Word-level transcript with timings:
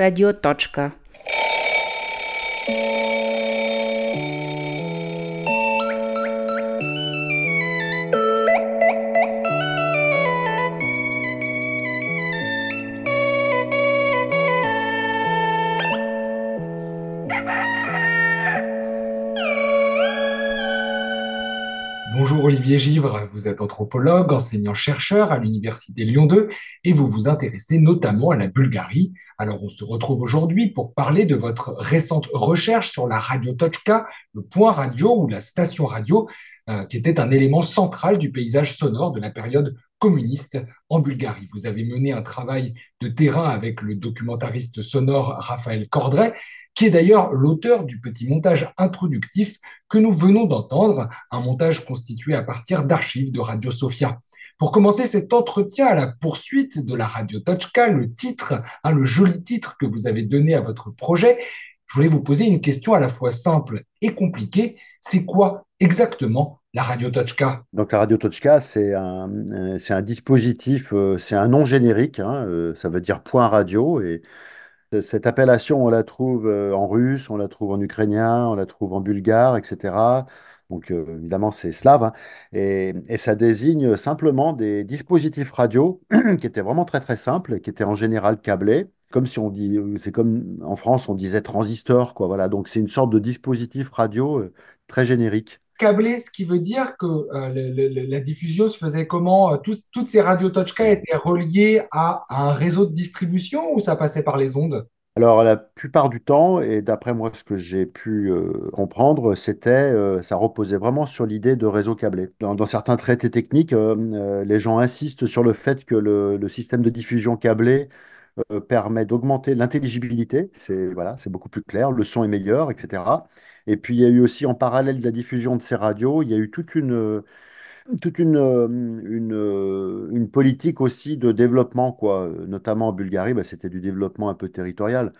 радио. 0.00 0.99
Givre, 22.78 23.28
vous 23.32 23.48
êtes 23.48 23.60
anthropologue, 23.60 24.32
enseignant-chercheur 24.32 25.32
à 25.32 25.38
l'Université 25.38 26.04
Lyon 26.04 26.26
2 26.26 26.48
et 26.84 26.92
vous 26.92 27.08
vous 27.08 27.28
intéressez 27.28 27.78
notamment 27.78 28.30
à 28.30 28.36
la 28.36 28.46
Bulgarie. 28.46 29.12
Alors 29.38 29.62
on 29.62 29.68
se 29.68 29.84
retrouve 29.84 30.20
aujourd'hui 30.20 30.70
pour 30.70 30.94
parler 30.94 31.24
de 31.24 31.34
votre 31.34 31.70
récente 31.78 32.28
recherche 32.32 32.90
sur 32.90 33.08
la 33.08 33.18
radio 33.18 33.54
Tochka, 33.54 34.06
le 34.34 34.42
point 34.42 34.72
radio 34.72 35.16
ou 35.16 35.28
la 35.28 35.40
station 35.40 35.86
radio, 35.86 36.28
euh, 36.68 36.84
qui 36.86 36.96
était 36.96 37.18
un 37.18 37.30
élément 37.30 37.62
central 37.62 38.18
du 38.18 38.30
paysage 38.30 38.76
sonore 38.76 39.12
de 39.12 39.20
la 39.20 39.30
période 39.30 39.74
communiste 39.98 40.58
en 40.88 41.00
Bulgarie. 41.00 41.46
Vous 41.52 41.66
avez 41.66 41.84
mené 41.84 42.12
un 42.12 42.22
travail 42.22 42.74
de 43.00 43.08
terrain 43.08 43.48
avec 43.48 43.82
le 43.82 43.96
documentariste 43.96 44.80
sonore 44.80 45.36
Raphaël 45.38 45.88
Cordray 45.88 46.32
qui 46.80 46.86
est 46.86 46.90
d'ailleurs 46.90 47.34
l'auteur 47.34 47.84
du 47.84 48.00
petit 48.00 48.26
montage 48.26 48.72
introductif 48.78 49.58
que 49.90 49.98
nous 49.98 50.12
venons 50.12 50.46
d'entendre, 50.46 51.10
un 51.30 51.40
montage 51.40 51.84
constitué 51.84 52.34
à 52.34 52.42
partir 52.42 52.86
d'archives 52.86 53.32
de 53.32 53.38
Radio 53.38 53.70
Sofia. 53.70 54.16
Pour 54.56 54.72
commencer 54.72 55.04
cet 55.04 55.34
entretien 55.34 55.88
à 55.88 55.94
la 55.94 56.06
poursuite 56.06 56.86
de 56.86 56.94
la 56.94 57.06
Radio 57.06 57.38
Tochka, 57.40 57.88
le 57.88 58.10
titre, 58.14 58.62
hein, 58.82 58.92
le 58.92 59.04
joli 59.04 59.42
titre 59.42 59.76
que 59.78 59.84
vous 59.84 60.06
avez 60.06 60.22
donné 60.22 60.54
à 60.54 60.62
votre 60.62 60.90
projet, 60.90 61.38
je 61.84 61.96
voulais 61.96 62.08
vous 62.08 62.22
poser 62.22 62.46
une 62.46 62.62
question 62.62 62.94
à 62.94 62.98
la 62.98 63.10
fois 63.10 63.30
simple 63.30 63.82
et 64.00 64.14
compliquée. 64.14 64.78
C'est 65.02 65.26
quoi 65.26 65.66
exactement 65.80 66.62
la 66.72 66.82
Radio 66.82 67.10
Tochka? 67.10 67.62
Donc 67.74 67.92
la 67.92 67.98
Radio 67.98 68.16
Tochka, 68.16 68.60
c'est 68.60 68.94
un, 68.94 69.28
dispositif, 70.00 70.94
euh, 70.94 71.18
c'est 71.18 71.36
un 71.36 71.48
nom 71.48 71.66
générique, 71.66 72.20
hein, 72.20 72.46
euh, 72.46 72.74
ça 72.74 72.88
veut 72.88 73.02
dire 73.02 73.22
point 73.22 73.48
radio, 73.48 74.00
et 74.00 74.22
cette 75.02 75.26
appellation, 75.26 75.84
on 75.84 75.88
la 75.88 76.02
trouve 76.02 76.48
euh, 76.48 76.72
en 76.74 76.88
russe, 76.88 77.30
on 77.30 77.36
la 77.36 77.48
trouve 77.48 77.72
en 77.72 77.80
ukrainien, 77.80 78.46
on 78.48 78.54
la 78.54 78.66
trouve 78.66 78.92
en 78.94 79.00
bulgare, 79.00 79.56
etc. 79.56 80.26
Donc 80.68 80.90
euh, 80.90 81.16
évidemment, 81.18 81.50
c'est 81.52 81.72
slave. 81.72 82.02
hein. 82.04 82.12
Et, 82.52 82.94
ça 83.18 83.34
désigne 83.34 83.96
simplement 83.96 84.52
des 84.52 84.84
dispositifs 84.84 85.52
radio 85.52 86.00
qui 86.38 86.46
étaient 86.46 86.60
vraiment 86.60 86.84
très 86.84 87.00
très 87.00 87.16
simples, 87.16 87.60
qui 87.60 87.70
étaient 87.70 87.84
en 87.84 87.94
général 87.94 88.40
câblés. 88.40 88.90
Comme 89.10 89.26
si 89.26 89.38
on 89.40 89.50
dit, 89.50 89.78
c'est 89.98 90.12
comme 90.12 90.58
en 90.62 90.76
France, 90.76 91.08
on 91.08 91.14
disait 91.14 91.42
transistor, 91.42 92.14
quoi. 92.14 92.26
Voilà. 92.28 92.48
Donc 92.48 92.68
c'est 92.68 92.80
une 92.80 92.88
sorte 92.88 93.10
de 93.12 93.18
dispositif 93.18 93.90
radio 93.90 94.38
euh, 94.38 94.54
très 94.86 95.04
générique. 95.04 95.60
Câblé, 95.80 96.18
ce 96.20 96.30
qui 96.30 96.44
veut 96.44 96.58
dire 96.60 96.96
que 96.98 97.06
euh, 97.06 97.48
le- 97.50 97.70
le- 97.70 97.88
le- 97.88 98.06
la 98.06 98.20
diffusion 98.20 98.68
se 98.68 98.78
faisait 98.78 99.06
comment? 99.06 99.54
Euh, 99.54 99.56
toutes 99.92 100.08
ces 100.08 100.20
radios 100.20 100.50
Tochka 100.50 100.88
étaient 100.90 101.16
reliées 101.16 101.82
à, 101.92 102.24
à 102.28 102.42
un 102.44 102.52
réseau 102.52 102.86
de 102.86 102.92
distribution 102.94 103.72
ou 103.74 103.80
ça 103.80 103.96
passait 103.96 104.22
par 104.24 104.36
les 104.38 104.56
ondes? 104.56 104.86
Alors, 105.16 105.42
la 105.44 105.56
plupart 105.56 106.08
du 106.08 106.20
temps, 106.22 106.60
et 106.60 106.80
d'après 106.82 107.12
moi, 107.14 107.30
ce 107.34 107.44
que 107.44 107.56
j'ai 107.56 107.84
pu 107.84 108.30
euh, 108.30 108.70
comprendre, 108.72 109.34
c'était, 109.34 109.70
euh, 109.70 110.22
ça 110.22 110.36
reposait 110.36 110.78
vraiment 110.78 111.04
sur 111.04 111.26
l'idée 111.26 111.56
de 111.56 111.66
réseau 111.66 111.94
câblé. 111.94 112.30
Dans, 112.40 112.54
dans 112.54 112.64
certains 112.64 112.96
traités 112.96 113.30
techniques, 113.30 113.72
les 113.72 114.60
gens 114.60 114.78
insistent 114.78 115.26
sur 115.26 115.42
le 115.42 115.52
fait 115.52 115.84
que 115.84 115.94
le, 115.96 116.36
le 116.38 116.48
système 116.48 116.82
de 116.82 116.90
diffusion 116.90 117.36
câblé 117.36 117.88
permet 118.68 119.06
d'augmenter 119.06 119.54
l'intelligibilité. 119.54 120.50
C'est 120.54 120.88
voilà, 120.94 121.16
c'est 121.18 121.30
beaucoup 121.30 121.48
plus 121.50 121.62
clair, 121.62 121.92
le 121.92 122.04
son 122.04 122.24
est 122.24 122.28
meilleur, 122.28 122.70
etc. 122.70 123.28
Et 123.66 123.76
puis, 123.76 123.94
il 123.96 124.00
y 124.00 124.04
a 124.04 124.08
eu 124.08 124.20
aussi, 124.20 124.46
en 124.46 124.54
parallèle 124.54 125.00
de 125.00 125.04
la 125.04 125.10
diffusion 125.10 125.56
de 125.56 125.62
ces 125.62 125.74
radios, 125.76 126.22
il 126.22 126.30
y 126.30 126.34
a 126.34 126.38
eu 126.38 126.50
toute 126.50 126.74
une, 126.74 127.22
toute 128.00 128.18
une, 128.18 128.36
euh, 128.36 128.68
euh, 129.32 130.08
une 130.12 130.30
politique 130.30 130.80
aussi 130.80 131.16
de 131.16 131.32
développement, 131.32 131.92
quoi. 131.92 132.28
Notamment 132.46 132.88
en 132.88 132.92
Bulgarie, 132.92 133.34
bah, 133.34 133.44
c'était 133.44 133.68
du 133.68 133.80
développement 133.80 134.30
un 134.30 134.34
peu 134.34 134.48
territorial. 134.48 135.12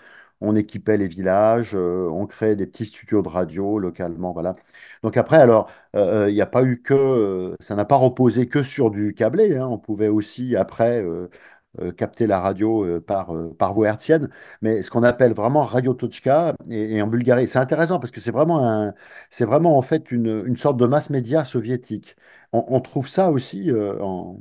On 0.43 0.57
équipait 0.57 0.97
les 0.97 1.09
villages, 1.09 1.73
euh, 1.75 2.09
on 2.09 2.27
créait 2.27 2.57
des 2.57 2.67
petits 2.67 2.87
studios 2.87 3.21
de 3.23 3.29
radio 3.29 3.79
localement, 3.79 4.33
voilà. 4.33 4.57
Donc 5.03 5.17
après, 5.17 5.37
alors, 5.37 5.71
il 5.95 6.33
n'y 6.33 6.41
a 6.41 6.47
pas 6.47 6.65
eu 6.65 6.81
que, 6.83 7.55
ça 7.61 7.75
n'a 7.75 7.85
pas 7.85 7.97
reposé 7.97 8.49
que 8.49 8.63
sur 8.63 8.91
du 8.91 9.15
câblé, 9.15 9.57
hein. 9.57 9.67
On 9.69 9.79
pouvait 9.79 10.09
aussi, 10.09 10.57
après, 10.57 11.05
capter 11.97 12.27
la 12.27 12.41
radio 12.41 12.85
euh, 12.85 13.01
par, 13.01 13.35
euh, 13.35 13.55
par 13.59 13.75
voie 13.75 13.89
hertzienne. 13.89 14.29
Mais 14.63 14.83
ce 14.83 14.91
qu'on 14.91 15.03
appelle 15.03 15.33
vraiment 15.33 15.65
Radio 15.65 15.95
Tochka, 15.95 16.55
et, 16.69 17.01
en 17.01 17.07
Bulgarie, 17.07 17.49
c'est 17.49 17.59
intéressant 17.59 17.99
parce 18.01 18.11
que 18.11 18.21
c'est 18.21 18.31
vraiment 18.33 18.93
vraiment 19.41 19.77
en 19.79 19.83
fait 19.83 20.11
une, 20.11 20.45
une 20.47 20.57
sorte 20.57 20.77
de 20.77 20.87
masse 20.87 21.11
média 21.11 21.45
soviétique. 21.45 22.17
On, 22.53 22.81
trouve 22.81 23.09
ça 23.09 23.31
aussi 23.31 23.71
euh, 23.71 24.01
en- 24.03 24.41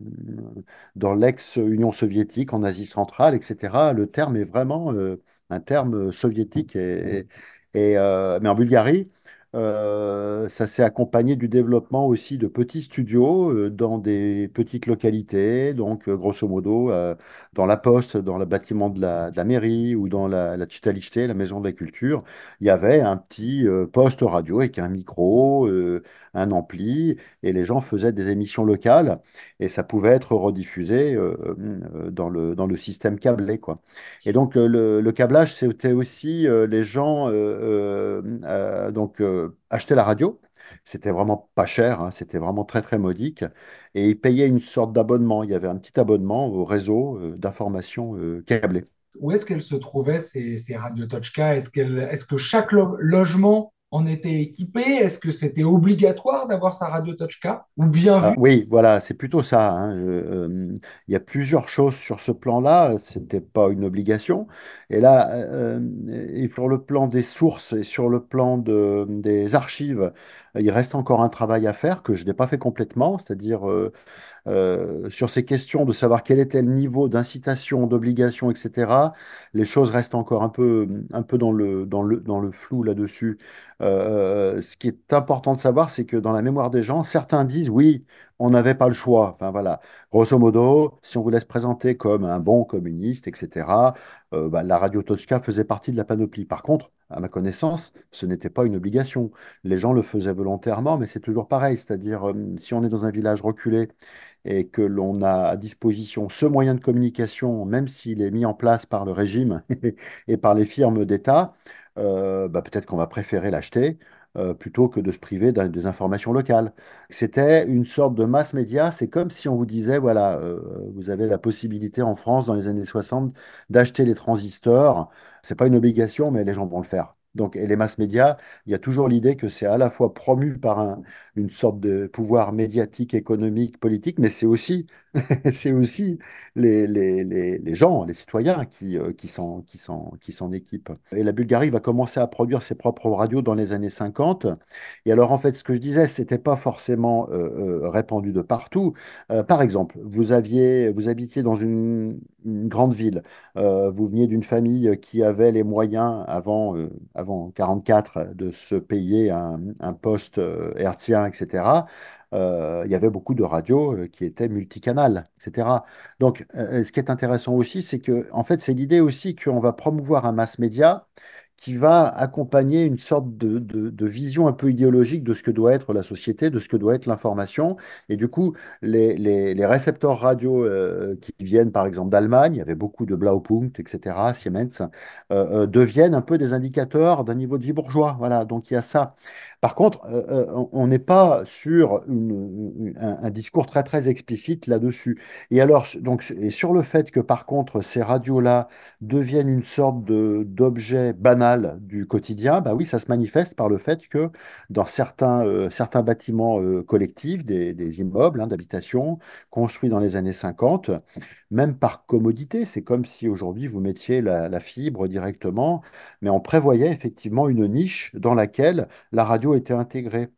dans 0.96 1.14
l'ex-Union 1.14 1.92
soviétique, 1.92 2.54
en 2.54 2.64
Asie 2.64 2.86
centrale, 2.88 3.36
etc. 3.36 3.94
Le 3.94 4.08
terme 4.08 4.36
est 4.36 4.44
vraiment 4.44 4.92
euh, 4.94 5.22
un 5.50 5.60
terme 5.60 6.12
soviétique. 6.12 6.76
Et, 6.76 7.28
et, 7.74 7.98
euh, 7.98 8.40
mais 8.42 8.50
en 8.50 8.56
Bulgarie, 8.56 9.12
euh, 9.12 9.19
ça 10.50 10.68
s'est 10.68 10.84
accompagné 10.84 11.36
du 11.36 11.48
développement 11.48 12.06
aussi 12.08 12.38
de 12.38 12.48
petits 12.48 12.82
studios 12.84 13.50
euh, 13.52 13.70
dans 13.70 13.98
des 13.98 14.48
petites 14.54 14.86
localités, 14.86 15.74
donc 15.74 16.08
euh, 16.08 16.16
grosso 16.16 16.48
modo 16.48 16.92
euh, 16.92 17.16
dans 17.54 17.66
la 17.66 17.78
poste, 17.78 18.16
dans 18.18 18.38
le 18.38 18.46
bâtiment 18.46 18.90
de 18.90 19.02
la, 19.02 19.32
mairie 19.46 19.96
ou 19.96 20.08
dans 20.10 20.28
la, 20.28 20.56
la 20.58 20.68
la 21.28 21.34
maison 21.34 21.60
de 21.60 21.66
la 21.68 21.74
culture, 21.74 22.24
il 22.62 22.68
y 22.68 22.70
avait 22.70 23.02
un 23.02 23.18
petit 23.18 23.68
euh, 23.68 23.88
poste 23.88 24.22
radio 24.22 24.60
avec 24.60 24.78
un 24.80 24.88
micro, 24.88 25.68
euh, 25.68 26.04
un 26.36 26.52
ampli, 26.52 27.18
et 27.44 27.52
les 27.52 27.66
gens 27.66 27.82
faisaient 27.82 28.12
des 28.14 28.30
émissions 28.30 28.64
locales 28.64 29.20
et 29.60 29.68
ça 29.70 29.84
pouvait 29.84 30.10
être 30.10 30.36
rediffusé 30.36 31.14
euh, 31.16 31.36
euh, 31.96 32.12
dans 32.12 32.30
le, 32.30 32.56
dans 32.56 32.68
le 32.68 32.78
système 32.78 33.20
câblé, 33.20 33.58
quoi. 33.60 33.80
Et 34.26 34.34
donc 34.34 34.56
le, 34.56 34.68
le- 35.02 35.12
câblage, 35.12 35.54
c'était 35.56 35.92
aussi 35.92 36.48
euh, 36.48 36.68
les 36.68 36.84
gens 36.84 37.28
euh, 37.30 37.32
euh, 37.34 38.22
euh, 38.46 38.92
donc 38.92 39.22
euh, 39.40 39.58
achetaient 39.70 39.96
la 39.96 40.04
radio. 40.04 40.40
C'était 40.86 41.12
vraiment 41.12 41.50
pas 41.56 41.66
cher, 41.66 42.02
hein, 42.02 42.12
c'était 42.12 42.38
vraiment 42.38 42.66
très 42.66 42.82
très 42.82 42.98
modique. 43.00 43.44
Et 43.96 44.10
ils 44.10 44.20
payaient 44.20 44.48
une 44.48 44.60
sorte 44.62 44.94
d'abonnement. 44.94 45.44
Il 45.44 45.50
y 45.50 45.56
avait 45.56 45.68
un 45.68 45.78
petit 45.78 46.00
abonnement 46.00 46.48
au 46.48 46.66
réseau 46.66 47.18
euh, 47.18 47.36
d'information 47.38 48.16
euh, 48.18 48.44
câblé. 48.46 48.86
Où 49.20 49.32
est-ce 49.32 49.46
qu'elles 49.46 49.62
se 49.62 49.76
trouvaient, 49.76 50.20
ces, 50.20 50.56
ces 50.58 50.76
radios 50.78 51.08
Tochka? 51.08 51.56
Est-ce 51.56 51.72
est-ce 51.80 52.26
que 52.26 52.38
chaque 52.38 52.72
lo- 52.72 52.96
logement 53.00 53.74
en 53.92 54.06
était 54.08 54.42
équipé? 54.42 54.82
Est-ce 54.82 55.20
que 55.20 55.32
c'était 55.32 55.64
obligatoire 55.64 56.48
d'avoir 56.48 56.74
sa 56.74 56.88
radio 56.88 57.14
Tochka? 57.16 57.68
Ou 57.78 57.88
bien 57.88 58.22
Ah, 58.22 58.34
oui, 58.38 58.68
voilà, 58.70 59.00
c'est 59.00 59.14
plutôt 59.14 59.42
ça. 59.44 59.72
hein. 59.72 59.96
Je- 59.96 60.02
euh, 60.04 60.78
il 61.08 61.14
y 61.14 61.16
a 61.16 61.22
plusieurs 61.22 61.70
choses 61.70 61.96
sur 61.96 62.20
ce 62.20 62.34
plan-là. 62.34 62.98
C'était 63.00 63.40
pas 63.40 63.70
une 63.70 63.86
obligation. 63.86 64.48
Et 64.90 65.00
là, 65.00 65.32
euh, 65.34 65.80
et 66.34 66.50
sur 66.50 66.68
le 66.68 66.82
plan 66.84 67.08
des 67.08 67.22
sources 67.22 67.72
et 67.72 67.84
sur 67.84 68.10
le 68.10 68.22
plan 68.22 68.58
de- 68.58 69.06
des 69.10 69.56
archives, 69.56 70.12
il 70.58 70.70
reste 70.72 70.96
encore 70.96 71.22
un 71.22 71.30
travail 71.30 71.68
à 71.68 71.74
faire 71.74 72.04
que 72.04 72.16
je 72.16 72.26
n'ai 72.26 72.34
pas 72.34 72.48
fait 72.48 72.58
complètement. 72.58 73.18
C'est-à-dire, 73.18 73.70
euh, 73.70 73.92
euh, 74.48 75.10
sur 75.10 75.30
ces 75.30 75.46
questions 75.46 75.86
de 75.86 75.92
savoir 75.94 76.24
quel 76.24 76.40
était 76.40 76.62
le 76.62 76.72
niveau 76.72 77.08
d'incitation, 77.10 77.88
d'obligation, 77.88 78.52
etc., 78.52 79.14
les 79.54 79.66
choses 79.66 79.92
restent 79.92 80.16
encore 80.16 80.44
un 80.44 80.50
peu, 80.50 80.88
un 81.14 81.24
peu 81.24 81.38
dans 81.38 81.52
le, 81.52 81.86
dans 81.86 82.02
le, 82.04 82.20
dans 82.20 82.40
le 82.40 82.52
flou 82.52 82.84
là-dessus. 82.84 83.38
Euh, 83.82 84.62
ce 84.62 84.78
qui 84.78 84.88
est 84.88 85.14
important 85.14 85.54
de 85.54 85.60
savoir, 85.60 85.90
c'est 85.90 86.06
que 86.06 86.18
dans 86.18 86.32
la 86.32 86.42
mémoire 86.42 86.70
des 86.72 86.84
gens, 86.84 87.04
certains 87.04 87.46
disent 87.46 87.70
oui, 87.70 88.06
on 88.40 88.50
n'avait 88.50 88.76
pas 88.76 88.88
le 88.88 88.94
choix. 88.94 89.34
Enfin 89.36 89.52
voilà, 89.52 89.82
grosso 90.12 90.38
modo, 90.40 91.00
si 91.02 91.18
on 91.18 91.22
vous 91.24 91.30
laisse 91.30 91.46
présenter 91.46 91.98
comme 91.98 92.26
un 92.26 92.40
bon 92.40 92.64
communiste, 92.66 93.28
etc., 93.28 93.94
bah, 94.32 94.64
la 94.64 94.78
radio 94.78 95.02
Tochka 95.04 95.40
faisait 95.42 95.66
partie 95.66 95.92
de 95.92 95.98
la 95.98 96.06
panoplie. 96.06 96.46
Par 96.46 96.62
contre, 96.64 96.92
à 97.10 97.20
ma 97.20 97.30
connaissance, 97.30 97.94
ce 98.12 98.26
n'était 98.26 98.50
pas 98.50 98.66
une 98.66 98.76
obligation. 98.76 99.32
Les 99.64 99.78
gens 99.78 99.94
le 99.94 100.02
faisaient 100.02 100.34
volontairement, 100.34 100.98
mais 100.98 101.08
c'est 101.08 101.20
toujours 101.20 101.48
pareil. 101.48 101.78
C'est-à-dire, 101.78 102.30
euh, 102.30 102.56
si 102.58 102.74
on 102.74 102.84
est 102.84 102.90
dans 102.90 103.06
un 103.06 103.12
village 103.12 103.42
reculé 103.42 103.90
et 104.46 104.68
que 104.68 104.82
l'on 104.82 105.22
a 105.22 105.50
à 105.50 105.58
disposition 105.58 106.30
ce 106.30 106.46
moyen 106.46 106.76
de 106.76 106.80
communication, 106.82 107.66
même 107.66 107.88
s'il 107.88 108.22
est 108.22 108.32
mis 108.32 108.46
en 108.46 108.54
place 108.54 108.86
par 108.86 109.06
le 109.06 109.12
régime 109.12 109.64
et 110.28 110.38
par 110.38 110.54
les 110.56 110.66
firmes 110.66 111.06
d'État, 111.06 111.54
euh, 111.98 112.48
bah, 112.48 112.62
peut-être 112.62 112.86
qu'on 112.86 112.98
va 112.98 113.08
préférer 113.08 113.52
l'acheter 113.52 114.00
euh, 114.40 114.54
plutôt 114.56 114.90
que 114.90 115.00
de 115.00 115.12
se 115.12 115.20
priver 115.20 115.52
des 115.52 115.86
informations 115.86 116.34
locales. 116.34 116.74
C'était 117.10 117.66
une 117.68 117.86
sorte 117.86 118.16
de 118.16 118.26
masse 118.26 118.54
média. 118.54 118.92
C'est 118.92 119.10
comme 119.10 119.30
si 119.30 119.48
on 119.50 119.56
vous 119.56 119.66
disait, 119.68 120.00
voilà, 120.00 120.38
euh, 120.40 120.62
vous 120.96 121.10
avez 121.10 121.28
la 121.28 121.38
possibilité 121.38 122.02
en 122.02 122.16
France, 122.16 122.46
dans 122.48 122.56
les 122.56 122.68
années 122.68 122.86
60, 122.86 123.36
d'acheter 123.70 124.06
les 124.06 124.16
transistors. 124.16 125.12
C'est 125.44 125.56
pas 125.56 125.68
une 125.68 125.76
obligation, 125.76 126.32
mais 126.32 126.44
les 126.44 126.54
gens 126.54 126.66
vont 126.68 126.80
le 126.80 126.86
faire. 126.86 127.16
Donc, 127.36 127.56
et 127.56 127.68
les 127.68 127.76
masses 127.76 127.98
médias, 128.00 128.38
il 128.66 128.72
y 128.72 128.76
a 128.76 128.80
toujours 128.80 129.08
l'idée 129.08 129.36
que 129.36 129.48
c'est 129.50 129.66
à 129.68 129.78
la 129.78 129.90
fois 129.90 130.14
promu 130.14 130.58
par 130.60 130.80
un- 130.80 131.02
une 131.36 131.50
sorte 131.50 131.80
de 131.80 132.08
pouvoir 132.08 132.52
médiatique, 132.54 133.14
économique, 133.14 133.80
politique, 133.80 134.20
mais 134.20 134.30
c'est 134.30 134.46
aussi, 134.48 134.88
c'est 135.54 135.72
aussi 135.72 136.18
les, 136.56 136.88
les- 136.88 137.24
les- 137.24 137.58
les 137.60 137.76
gens, 137.76 138.04
les 138.06 138.14
citoyens 138.14 138.66
qui, 138.66 138.98
euh, 138.98 139.14
qui 139.14 139.28
s'en, 139.28 139.62
qui 139.62 139.78
qui 140.22 140.32
équipent. 140.54 140.92
Et 141.12 141.24
la 141.24 141.32
Bulgarie 141.32 141.70
va 141.70 141.80
commencer 141.80 142.20
à 142.20 142.28
produire 142.28 142.64
ses 142.64 142.76
propres 142.76 143.10
radios 143.12 143.42
dans 143.42 143.54
les 143.54 143.74
années 143.74 143.90
50. 143.90 144.48
Et 145.06 145.12
alors, 145.12 145.32
en 145.32 145.38
fait, 145.38 145.56
ce 145.56 145.64
que 145.64 145.74
je 145.74 145.80
disais, 145.80 146.08
c'était 146.08 146.38
pas 146.38 146.56
forcément 146.58 147.28
euh, 147.32 147.82
euh, 147.84 147.90
répandu 147.90 148.32
de 148.32 148.42
partout. 148.42 148.94
Par 149.48 149.62
exemple, 149.62 149.98
vous 150.04 150.32
aviez, 150.32 150.90
vous 150.92 151.10
habitiez 151.10 151.44
dans 151.44 151.56
une, 151.56 152.20
grande 152.46 152.94
ville, 152.94 153.22
vous 153.56 154.06
veniez 154.08 154.28
d'une 154.28 154.44
famille 154.44 154.98
qui 155.02 155.24
avait 155.24 155.52
les 155.52 155.64
moyens 155.64 156.24
avant, 156.28 156.76
avant 157.20 157.52
44 157.52 158.34
de 158.34 158.52
se 158.52 158.76
payer 158.76 159.30
un, 159.32 159.94
poste 159.94 160.38
euh, 160.38 160.74
hertzien, 160.78 161.26
etc. 161.26 161.86
Euh, 162.34 162.84
il 162.86 162.92
y 162.92 162.96
avait 162.96 163.10
beaucoup 163.10 163.34
de 163.34 163.44
radios 163.44 163.94
euh, 163.94 164.08
qui 164.08 164.24
étaient 164.26 164.50
multicanales, 164.50 165.30
etc. 165.38 165.68
Donc, 166.20 166.46
euh, 166.56 166.84
ce 166.84 166.92
qui 166.92 167.00
est 167.00 167.10
intéressant 167.10 167.54
aussi, 167.54 167.82
c'est 167.82 168.00
que, 168.00 168.28
en 168.32 168.44
fait, 168.44 168.62
c'est 168.62 168.74
l'idée 168.74 169.00
aussi 169.02 169.36
qu'on 169.36 169.60
va 169.60 169.74
promouvoir 169.74 170.26
un 170.26 170.32
mass 170.32 170.60
média 170.60 171.08
qui 171.60 171.76
va 171.76 172.08
accompagner 172.08 172.84
une 172.84 172.98
sorte 173.00 173.38
de, 173.38 173.60
de- 173.60 173.90
vision 174.08 174.48
un 174.48 174.54
peu 174.54 174.70
idéologique 174.70 175.24
de 175.24 175.34
ce 175.34 175.44
que 175.44 175.52
doit 175.52 175.74
être 175.74 175.94
la 175.94 176.04
société, 176.04 176.50
de 176.50 176.60
ce 176.60 176.70
que 176.70 176.78
doit 176.78 176.96
être 176.96 177.06
l'information. 177.06 177.76
Et 178.10 178.16
du 178.18 178.28
coup, 178.30 178.56
les, 178.82 179.16
les- 179.18 179.54
les 179.54 179.66
récepteurs 179.66 180.20
radio 180.20 180.64
euh, 180.66 181.16
qui 181.22 181.34
viennent 181.40 181.72
par 181.72 181.86
exemple 181.86 182.10
d'Allemagne, 182.12 182.56
il 182.56 182.58
y 182.60 182.62
avait 182.62 182.76
beaucoup 182.76 183.06
de 183.06 183.16
Blaupunkt, 183.16 183.80
etc., 183.80 184.34
Siemens, 184.34 184.82
euh, 185.32 185.64
euh, 185.64 185.66
deviennent 185.68 186.16
un 186.16 186.22
peu 186.22 186.38
des 186.38 186.54
indicateurs 186.54 187.24
d'un 187.26 187.36
niveau 187.36 187.58
de 187.58 187.64
vie 187.64 187.74
bourgeois. 187.74 188.16
Voilà, 188.20 188.46
donc 188.46 188.72
il 188.72 188.74
y 188.76 188.78
a 188.78 188.82
ça. 188.82 189.16
Par 189.62 189.76
contre, 189.76 190.06
euh, 190.06 190.24
euh, 190.30 190.66
on 190.72 190.88
n'est 190.88 191.00
pas 191.00 191.44
sur 191.46 192.04
un, 192.98 193.30
discours 193.30 193.66
très 193.66 193.84
très 193.84 194.08
explicite 194.08 194.68
là-dessus. 194.68 195.22
Et 195.52 195.60
alors, 195.62 195.86
donc, 196.00 196.34
et 196.38 196.50
sur 196.50 196.74
le 196.74 196.82
fait 196.82 197.12
que 197.12 197.20
par 197.20 197.46
contre 197.46 197.82
ces 197.82 198.02
radios-là 198.02 198.70
deviennent 199.02 199.50
une 199.50 199.64
sorte 199.64 200.04
d'objet 200.06 201.14
banal 201.14 201.78
du 201.82 202.06
quotidien, 202.06 202.62
bah 202.62 202.74
oui, 202.74 202.86
ça 202.86 203.00
se 203.00 203.08
manifeste 203.10 203.56
par 203.56 203.70
le 203.70 203.78
fait 203.78 204.08
que 204.08 204.30
dans 204.70 204.86
certains, 204.86 205.46
euh, 205.46 205.70
certains 205.70 206.04
bâtiments 206.04 206.60
collectifs, 206.84 207.46
des, 207.46 208.02
immeubles 208.02 208.42
hein, 208.42 208.48
d'habitation 208.48 209.20
construits 209.50 209.90
dans 209.90 210.00
les 210.00 210.16
années 210.16 210.34
50, 210.34 210.92
même 211.52 211.76
par 211.76 212.06
commodité, 212.06 212.66
c'est 212.66 212.84
comme 212.84 213.06
si 213.06 213.28
aujourd'hui 213.28 213.68
vous 213.68 213.80
mettiez 213.80 214.22
la 214.22 214.60
fibre 214.60 215.08
directement, 215.08 215.82
mais 216.22 216.30
on 216.30 216.40
prévoyait 216.40 216.92
effectivement 216.92 217.50
une 217.50 217.68
niche 217.68 218.16
dans 218.16 218.34
laquelle 218.34 218.88
la 219.12 219.24
radio 219.24 219.49
était 219.56 219.74
intégrée. 219.74 220.30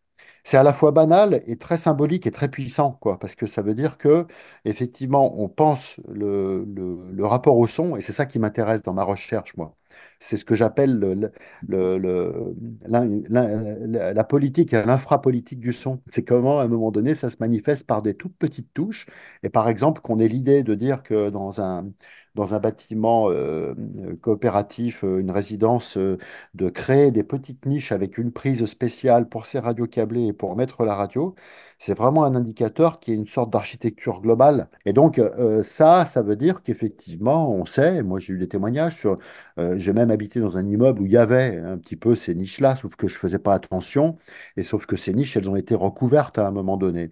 C'est 0.43 0.57
à 0.57 0.63
la 0.63 0.73
fois 0.73 0.91
banal 0.91 1.41
et 1.45 1.57
très 1.57 1.77
symbolique 1.77 2.25
et 2.27 2.31
très 2.31 2.49
puissant, 2.49 2.93
quoi, 2.93 3.19
parce 3.19 3.35
que 3.35 3.45
ça 3.45 3.61
veut 3.61 3.75
dire 3.75 3.97
que 3.97 4.25
effectivement 4.65 5.39
on 5.39 5.49
pense 5.49 5.99
le 6.09 7.23
rapport 7.25 7.57
au 7.57 7.67
son, 7.67 7.95
et 7.95 8.01
c'est 8.01 8.13
ça 8.13 8.25
qui 8.25 8.39
m'intéresse 8.39 8.81
dans 8.83 8.93
ma 8.93 9.03
recherche, 9.03 9.55
moi. 9.57 9.75
C'est 10.19 10.37
ce 10.37 10.45
que 10.45 10.55
j'appelle 10.55 10.97
le- 10.99 11.31
le- 11.67 11.97
le- 11.97 12.55
la, 12.87 14.13
la 14.13 14.23
politique 14.23 14.71
l'infrapolitique 14.71 15.59
du 15.59 15.73
son. 15.73 16.01
C'est 16.11 16.23
comment, 16.23 16.59
à 16.59 16.63
un 16.63 16.67
moment 16.67 16.91
donné, 16.91 17.15
ça 17.15 17.29
se 17.29 17.37
manifeste 17.39 17.87
par 17.87 18.01
des 18.01 18.13
toutes 18.15 18.35
petites 18.37 18.73
touches. 18.73 19.05
Et 19.43 19.49
par 19.49 19.67
exemple, 19.69 20.01
qu'on 20.01 20.19
ait 20.19 20.27
l'idée 20.27 20.63
de 20.63 20.75
dire 20.75 21.03
que 21.03 21.29
dans 21.29 21.61
un, 21.61 21.89
dans 22.35 22.53
un 22.53 22.59
bâtiment 22.59 23.29
euh, 23.29 23.73
coopératif, 24.21 25.03
euh, 25.03 25.19
une 25.19 25.31
résidence, 25.31 25.97
euh, 25.97 26.17
de 26.53 26.69
créer 26.69 27.11
des 27.11 27.23
petites 27.23 27.65
niches 27.65 27.91
avec 27.91 28.17
une 28.17 28.31
prise 28.31 28.65
spéciale 28.65 29.27
pour 29.29 29.45
ces 29.45 29.59
radios 29.59 29.87
câblées 29.87 30.27
et 30.27 30.33
pour 30.33 30.55
mettre 30.55 30.83
la 30.85 30.95
radio, 30.95 31.35
c'est 31.83 31.95
vraiment 31.97 32.25
un 32.25 32.35
indicateur 32.35 32.99
qui 32.99 33.11
est 33.11 33.15
une 33.15 33.25
sorte 33.25 33.49
d'architecture 33.51 34.21
globale. 34.21 34.69
Et 34.85 34.93
donc, 34.93 35.17
euh, 35.17 35.63
ça, 35.63 36.05
ça 36.05 36.21
veut 36.21 36.35
dire 36.35 36.61
qu'effectivement, 36.61 37.51
on 37.51 37.65
sait, 37.65 38.03
moi 38.03 38.19
j'ai 38.19 38.33
eu 38.33 38.37
des 38.37 38.47
témoignages 38.47 38.97
sur, 38.97 39.17
euh, 39.57 39.73
j'ai 39.79 39.91
même 39.91 40.11
habité 40.11 40.39
dans 40.39 40.57
un 40.59 40.67
immeuble 40.67 41.01
où 41.01 41.05
il 41.07 41.11
y 41.11 41.17
avait 41.17 41.57
un 41.57 41.79
petit 41.79 41.95
peu 41.95 42.13
ces 42.13 42.35
niches-là, 42.35 42.75
sauf 42.75 42.95
que 42.95 43.07
je 43.07 43.17
faisais 43.17 43.39
pas 43.39 43.55
attention, 43.55 44.17
et 44.57 44.63
sauf 44.63 44.85
que 44.85 44.95
ces 44.95 45.13
niches, 45.15 45.35
elles 45.37 45.49
ont 45.49 45.55
été 45.55 45.73
recouvertes 45.73 46.37
à 46.37 46.47
un 46.47 46.51
moment 46.51 46.77
donné. 46.77 47.09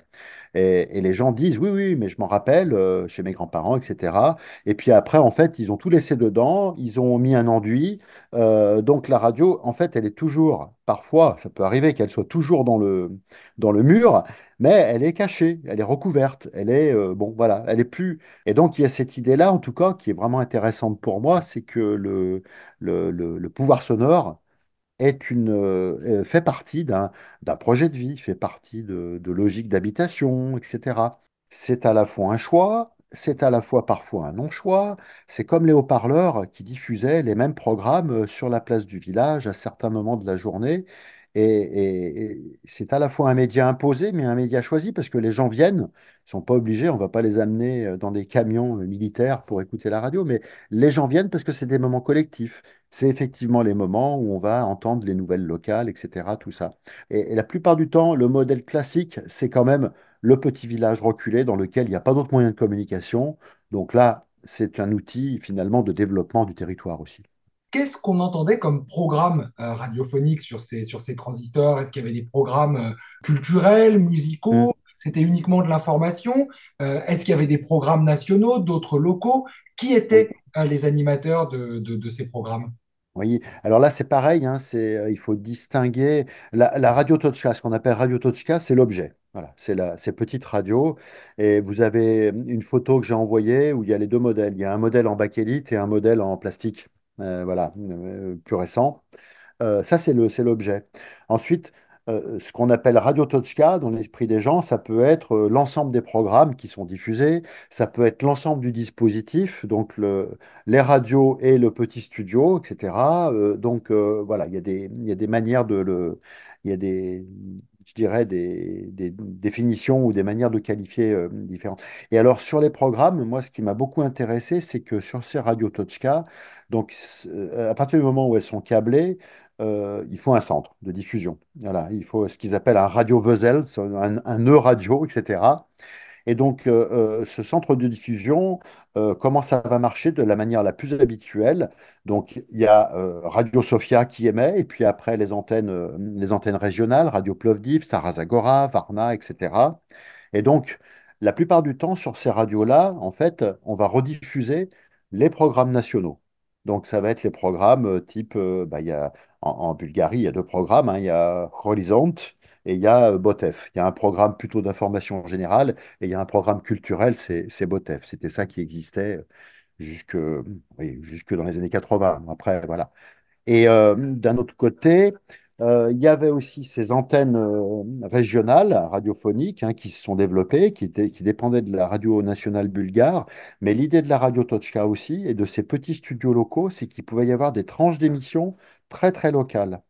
Et, 0.56 1.02
les 1.02 1.14
gens 1.14 1.32
disent, 1.32 1.58
oui, 1.60 1.70
oui, 1.70 1.96
mais 1.96 2.08
je 2.10 2.18
m'en 2.20 2.28
rappelle, 2.28 2.74
euh, 2.74 3.08
chez 3.08 3.24
mes 3.24 3.32
grands-parents, 3.32 3.78
etc. 3.78 4.38
Et 4.66 4.74
puis 4.76 4.92
après, 4.92 5.18
en 5.18 5.32
fait, 5.32 5.60
ils 5.60 5.72
ont 5.72 5.78
tout 5.78 5.90
laissé 5.90 6.16
dedans, 6.16 6.76
ils 6.78 7.00
ont 7.00 7.18
mis 7.18 7.36
un 7.36 7.48
enduit. 7.48 8.00
euh, 8.34 8.82
donc 8.82 9.08
la 9.08 9.18
radio, 9.20 9.60
en 9.64 9.74
fait, 9.74 9.96
elle 9.96 10.06
est 10.06 10.12
toujours, 10.18 10.74
parfois, 10.86 11.36
ça 11.40 11.50
peut 11.50 11.64
arriver 11.64 11.94
qu'elle 11.94 12.10
soit 12.10 12.26
toujours 12.26 12.64
dans 12.64 12.78
le, 12.78 13.18
dans 13.58 13.72
le 13.72 13.84
mur, 13.84 14.24
mais 14.60 14.70
elle 14.72 15.04
est 15.04 15.14
cachée, 15.14 15.62
elle 15.66 15.80
est 15.80 15.84
recouverte, 15.84 16.48
elle 16.54 16.70
est, 16.70 16.94
euh, 16.94 17.14
bon, 17.16 17.34
voilà, 17.36 17.64
elle 17.68 17.80
est 17.80 17.84
plus. 17.86 18.20
Et 18.46 18.54
donc, 18.54 18.78
il 18.78 18.82
y 18.84 18.86
a 18.86 18.90
cette 18.90 19.18
idée-là, 19.18 19.52
en 19.54 19.58
tout 19.60 19.74
cas, 19.74 19.94
qui 19.94 20.10
est 20.10 20.14
vraiment 20.14 20.40
intéressante 20.40 21.00
pour 21.02 21.22
moi, 21.22 21.42
c'est 21.42 21.62
que 21.62 21.80
le, 22.80 23.12
le- 23.12 23.38
le 23.38 23.50
pouvoir 23.50 23.84
sonore, 23.84 24.42
une, 25.30 25.50
euh, 25.50 26.24
fait 26.24 26.42
partie 26.42 26.86
d'un 26.86 27.12
projet 27.60 27.90
de 27.90 27.98
vie, 27.98 28.18
fait 28.18 28.36
partie 28.36 28.84
de, 28.84 29.20
de 29.22 29.32
logique 29.32 29.70
d'habitation, 29.70 30.58
etc. 30.58 31.22
C'est 31.50 31.86
à 31.86 31.94
la 31.94 32.06
fois 32.06 32.34
un 32.34 32.38
choix, 32.38 32.96
c'est 33.12 33.42
à 33.44 33.50
la 33.50 33.62
fois 33.62 33.86
parfois 33.86 34.28
un 34.28 34.34
non-choix. 34.34 34.98
C'est 35.28 35.46
comme 35.46 35.66
les 35.66 35.74
haut-parleurs 35.74 36.50
qui 36.52 36.64
diffusaient 36.64 37.22
les 37.24 37.36
mêmes 37.36 37.56
programmes 37.56 38.12
euh, 38.24 38.28
sur 38.28 38.50
la 38.50 38.60
place 38.60 38.86
du 38.86 38.98
village 39.00 39.48
à 39.48 39.54
certains 39.54 39.90
moments 39.90 40.18
de 40.18 40.26
la 40.26 40.38
journée. 40.38 40.86
Et, 41.36 42.60
c'est 42.64 42.92
à 42.94 43.00
la 43.00 43.10
fois 43.10 43.30
un 43.30 43.34
média 43.36 43.68
imposé, 43.68 44.12
mais 44.12 44.26
un 44.26 44.36
média 44.36 44.62
choisi 44.62 44.92
parce 44.92 45.10
que 45.10 45.18
les 45.18 45.32
gens 45.32 45.48
viennent, 45.48 45.90
ils 46.28 46.30
sont 46.32 46.42
pas 46.42 46.56
obligés, 46.56 46.90
on 46.90 46.98
va 46.98 47.10
pas 47.10 47.22
les 47.22 47.40
amener 47.40 47.86
euh, 47.86 47.98
dans 47.98 48.12
des 48.12 48.26
camions 48.26 48.80
euh, 48.80 48.86
militaires 48.88 49.44
pour 49.46 49.62
écouter 49.62 49.90
la 49.90 50.02
radio, 50.02 50.26
mais 50.26 50.42
les 50.72 50.92
gens 50.92 51.08
viennent 51.08 51.30
parce 51.30 51.44
que 51.44 51.52
c'est 51.52 51.66
des 51.68 51.80
moments 51.80 52.02
collectifs. 52.02 52.64
C'est 52.90 53.08
effectivement 53.10 53.62
les 53.62 53.74
moments 53.76 54.18
où 54.20 54.34
on 54.34 54.40
va 54.40 54.66
entendre 54.66 55.06
les 55.06 55.14
nouvelles 55.14 55.46
locales, 55.46 55.90
etc., 55.90 56.38
tout 56.38 56.52
ça. 56.52 56.72
Et, 57.10 57.32
et 57.32 57.36
la 57.36 57.44
plupart 57.44 57.76
du 57.76 57.90
temps, 57.90 58.16
le 58.16 58.28
modèle 58.28 58.64
classique, 58.66 59.20
c'est 59.28 59.50
quand 59.50 59.66
même 59.66 59.92
le 60.22 60.40
petit 60.40 60.68
village 60.68 61.02
reculé 61.02 61.44
dans 61.44 61.56
lequel 61.56 61.88
il 61.88 61.90
n'y 61.90 61.96
a 61.96 62.00
pas 62.02 62.14
d'autre 62.14 62.32
moyen 62.32 62.50
de 62.52 62.56
communication. 62.56 63.38
Donc 63.72 63.94
là, 63.94 64.28
c'est 64.44 64.80
un 64.80 64.92
outil 64.92 65.40
finalement 65.40 65.84
de 65.84 65.92
développement 65.92 66.46
du 66.46 66.56
territoire 66.56 67.02
aussi. 67.02 67.24
Qu'est-ce 67.72 67.98
qu'on 67.98 68.20
entendait 68.20 68.60
comme 68.60 68.86
programme 68.86 69.52
euh, 69.60 69.74
radiophonique 69.74 70.42
sur 70.42 70.60
ces, 70.60 70.84
sur 70.84 71.00
ces 71.00 71.16
transistors? 71.16 71.80
Est-ce 71.80 71.92
qu'il 71.92 72.02
y 72.02 72.06
avait 72.06 72.14
des 72.14 72.26
programmes 72.26 72.78
euh, 72.78 72.92
culturels, 73.24 74.00
Mm. 74.00 74.06
musicaux? 74.10 74.74
C'était 74.96 75.22
uniquement 75.22 75.62
de 75.62 75.70
l'information? 75.70 76.48
Euh, 76.82 77.02
est-ce 77.08 77.24
qu'il 77.24 77.32
y 77.32 77.36
avait 77.36 77.48
des 77.48 77.58
programmes 77.60 78.04
nationaux, 78.04 78.60
d'autres 78.60 79.00
locaux? 79.00 79.48
Qui 79.78 79.94
étaient 79.94 80.30
les 80.58 80.84
animateurs 80.84 81.48
de, 81.48 81.80
de, 81.80 81.96
de 81.96 82.10
ces 82.10 82.28
programmes? 82.28 82.74
Oui, 83.16 83.42
alors 83.64 83.80
là 83.80 83.92
c'est 83.92 84.04
pareil, 84.06 84.46
hein, 84.46 84.60
c'est, 84.60 85.12
il 85.12 85.18
faut 85.18 85.36
distinguer 85.36 86.26
la, 86.54 86.78
la 86.78 86.94
radio 86.94 87.18
Tochka, 87.18 87.54
ce 87.54 87.62
qu'on 87.62 87.72
appelle 87.72 87.94
radio 87.94 88.18
Tochka, 88.18 88.60
c'est 88.60 88.76
l'objet. 88.76 89.14
Voilà, 89.34 89.54
c'est 89.58 89.76
la, 89.76 89.98
ces 89.98 90.12
petites 90.12 90.46
radios. 90.46 90.98
Et 91.38 91.60
vous 91.60 91.82
avez 91.82 92.28
une 92.48 92.62
photo 92.62 93.00
que 93.00 93.06
j'ai 93.06 93.14
envoyée 93.14 93.74
où 93.74 93.84
il 93.84 93.90
y 93.90 93.94
a 93.94 93.98
les 93.98 94.08
deux 94.08 94.20
modèles. 94.20 94.54
Il 94.54 94.60
y 94.60 94.66
a 94.66 94.74
un 94.74 94.78
modèle 94.78 95.08
en 95.08 95.16
bakélite 95.16 95.72
et 95.72 95.78
un 95.78 95.88
modèle 95.88 96.22
en 96.22 96.38
plastique, 96.38 96.88
voilà, 97.20 97.74
euh, 97.78 98.36
plus 98.46 98.56
récent. 98.56 99.04
Euh, 99.62 99.84
ça, 99.84 99.98
c'est 99.98 100.14
l'objet. 100.14 100.88
Ensuite, 101.28 101.72
euh, 102.10 102.40
ce 102.40 102.52
qu'on 102.52 102.70
appelle 102.70 102.98
Radio 102.98 103.26
Tochka, 103.26 103.80
dans 103.80 103.90
l'esprit 103.92 104.26
des 104.28 104.42
gens, 104.42 104.62
ça 104.62 104.78
peut 104.78 105.02
être 105.04 105.34
euh, 105.36 105.50
l'ensemble 105.50 105.92
des 105.92 106.02
programmes 106.02 106.56
qui 106.56 106.68
sont 106.68 106.86
diffusés, 106.86 107.44
ça 107.70 107.88
peut 107.88 108.06
être 108.06 108.24
l'ensemble 108.24 108.62
du 108.62 108.72
dispositif, 108.72 109.66
donc 109.66 109.98
le, 109.98 110.38
les 110.66 110.82
radios 110.82 111.38
et 111.42 111.58
le 111.58 111.72
petit 111.72 112.02
studio, 112.02 112.60
etc. 112.62 113.32
Euh, 113.32 113.58
donc 113.58 113.92
euh, 113.92 114.24
voilà, 114.26 114.48
il 114.48 114.54
y 114.54 114.56
y 115.08 115.12
a 115.12 115.16
des 115.16 115.28
manières 115.28 115.66
de 115.66 115.76
le, 115.76 116.20
il 116.64 116.72
y 116.72 116.74
a 116.74 116.78
des, 116.78 117.26
je 117.90 117.96
dirais, 117.96 118.26
des, 118.26 118.88
définitions 118.92 120.06
ou 120.06 120.14
des 120.14 120.22
manières 120.24 120.52
de 120.52 120.60
qualifier 120.60 121.12
euh, 121.12 121.28
différentes. 121.32 121.82
Et 122.12 122.20
alors, 122.20 122.40
sur 122.42 122.60
les 122.62 122.70
programmes, 122.70 123.24
moi, 123.24 123.42
ce 123.42 123.50
qui 123.52 123.64
m'a 123.64 123.74
beaucoup 123.74 124.04
intéressé, 124.04 124.62
c'est 124.62 124.82
que 124.82 125.00
sur 125.00 125.24
ces 125.24 125.40
radios 125.40 125.70
Tochka, 125.72 126.24
donc, 126.70 126.96
euh, 127.28 127.72
à 127.72 127.74
partir 127.76 127.98
du 128.00 128.06
moment 128.06 128.28
où 128.28 128.36
elles 128.36 128.44
sont 128.44 128.62
câblées, 128.62 129.18
euh, 129.60 130.06
il 130.12 130.20
faut 130.20 130.36
un 130.36 130.40
centre 130.40 130.76
de 130.84 130.92
diffusion. 130.92 131.40
Voilà, 131.56 131.90
il 131.92 132.06
faut 132.06 132.28
ce 132.28 132.38
qu'ils 132.38 132.54
appellent 132.56 132.78
un 132.78 132.88
radio-Wesel, 132.88 133.64
un, 133.78 134.22
un 134.24 134.38
nœud 134.38 134.58
radio, 134.58 135.06
etc. 135.06 135.42
Et 136.30 136.36
donc, 136.36 136.68
euh, 136.68 137.22
euh, 137.24 137.26
ce 137.26 137.42
centre 137.42 137.76
de 137.76 137.88
diffusion, 137.88 138.60
euh, 138.98 139.16
comment 139.16 139.42
ça 139.42 139.62
va 139.62 139.80
marcher 139.80 140.12
de 140.12 140.22
la 140.22 140.36
manière 140.36 140.62
la 140.62 140.74
plus 140.74 140.94
habituelle? 140.94 141.70
Donc, 142.06 142.44
il 142.52 142.60
y 142.60 142.68
a 142.68 142.92
Radio 143.24 143.64
Sofia 143.64 144.06
qui 144.06 144.28
émet, 144.28 144.60
et 144.60 144.64
puis 144.64 144.86
après 144.86 145.18
les 145.18 145.34
antennes, 145.34 145.72
les 146.16 146.32
antennes 146.32 146.56
régionales, 146.56 147.08
Radio 147.08 147.34
Plovdiv, 147.34 147.84
Stara 147.84 148.12
Zagora, 148.14 148.68
Varna, 148.68 149.16
etc. 149.16 149.82
Et 150.34 150.44
donc, 150.44 150.80
la 151.22 151.34
plupart 151.34 151.64
du 151.64 151.78
temps, 151.78 151.96
sur 151.96 152.16
ces 152.16 152.30
radios-là, 152.30 152.94
en 153.00 153.12
fait, 153.12 153.44
on 153.64 153.76
va 153.76 153.88
rediffuser 153.88 154.70
les 155.12 155.30
programmes 155.32 155.72
nationaux. 155.72 156.22
Donc, 156.66 156.86
ça 156.86 157.02
va 157.02 157.10
être 157.10 157.24
les 157.24 157.32
programmes 157.32 158.06
type, 158.06 158.38
bah, 158.68 158.82
y 158.82 158.92
a 158.92 159.14
En, 159.42 159.50
en 159.52 159.74
Bulgarie, 159.76 160.20
il 160.20 160.24
y 160.24 160.28
a 160.28 160.32
deux 160.32 160.46
programmes, 160.46 160.90
hein. 160.90 160.98
Il 161.00 161.06
y 161.06 161.10
a 161.10 161.50
Horizont 161.64 162.14
et 162.70 162.74
il 162.76 162.80
y 162.80 162.88
a 162.88 163.12
euh, 163.14 163.18
Botef. 163.18 163.72
Il 163.76 163.80
y 163.80 163.82
a 163.82 163.86
un 163.88 163.92
programme 163.92 164.38
plutôt 164.38 164.62
d'information 164.62 165.26
générale 165.28 165.76
et 166.02 166.06
il 166.06 166.10
y 166.12 166.14
a 166.14 166.20
un 166.22 166.26
programme 166.26 166.62
culturel, 166.62 167.16
c'est 167.16 167.66
Botef. 167.66 168.06
C'était 168.06 168.30
ça 168.30 168.46
qui 168.46 168.62
existait 168.62 169.20
jusque, 169.80 170.18
oui, 170.78 171.00
jusque 171.04 171.36
dans 171.36 171.44
les 171.44 171.58
années 171.58 171.70
80. 171.70 172.26
Après, 172.30 172.66
voilà. 172.66 172.92
Et 173.48 173.68
euh, 173.70 173.96
d'un 173.98 174.38
autre 174.38 174.56
côté, 174.56 175.14
euh, 175.62 175.92
il 175.92 176.00
y 176.02 176.08
avait 176.08 176.30
aussi 176.30 176.64
ces 176.64 176.92
antennes 176.94 177.36
euh, 177.36 177.84
régionales, 178.08 178.74
radiophoniques, 178.74 179.64
hein, 179.64 179.74
qui 179.74 179.90
se 179.92 180.04
sont 180.04 180.16
développées, 180.16 180.74
qui 180.74 180.86
étaient, 180.86 181.10
qui 181.10 181.24
dépendaient 181.24 181.62
de 181.62 181.76
la 181.76 181.88
radio 181.88 182.22
nationale 182.22 182.70
bulgare. 182.70 183.26
Mais 183.62 183.74
l'idée 183.74 184.02
de 184.02 184.10
la 184.10 184.18
radio 184.18 184.44
Tochka 184.44 184.88
aussi, 184.88 185.26
et 185.28 185.34
de 185.34 185.46
ces 185.46 185.64
petits 185.64 185.96
studios 185.96 186.34
locaux, 186.34 186.70
c'est 186.70 186.88
qu'il 186.88 187.04
pouvait 187.06 187.28
y 187.28 187.32
avoir 187.34 187.52
des 187.52 187.66
tranches 187.66 188.00
d'émissions 188.00 188.56
très, 188.90 189.12
très 189.12 189.32
locales. 189.32 189.82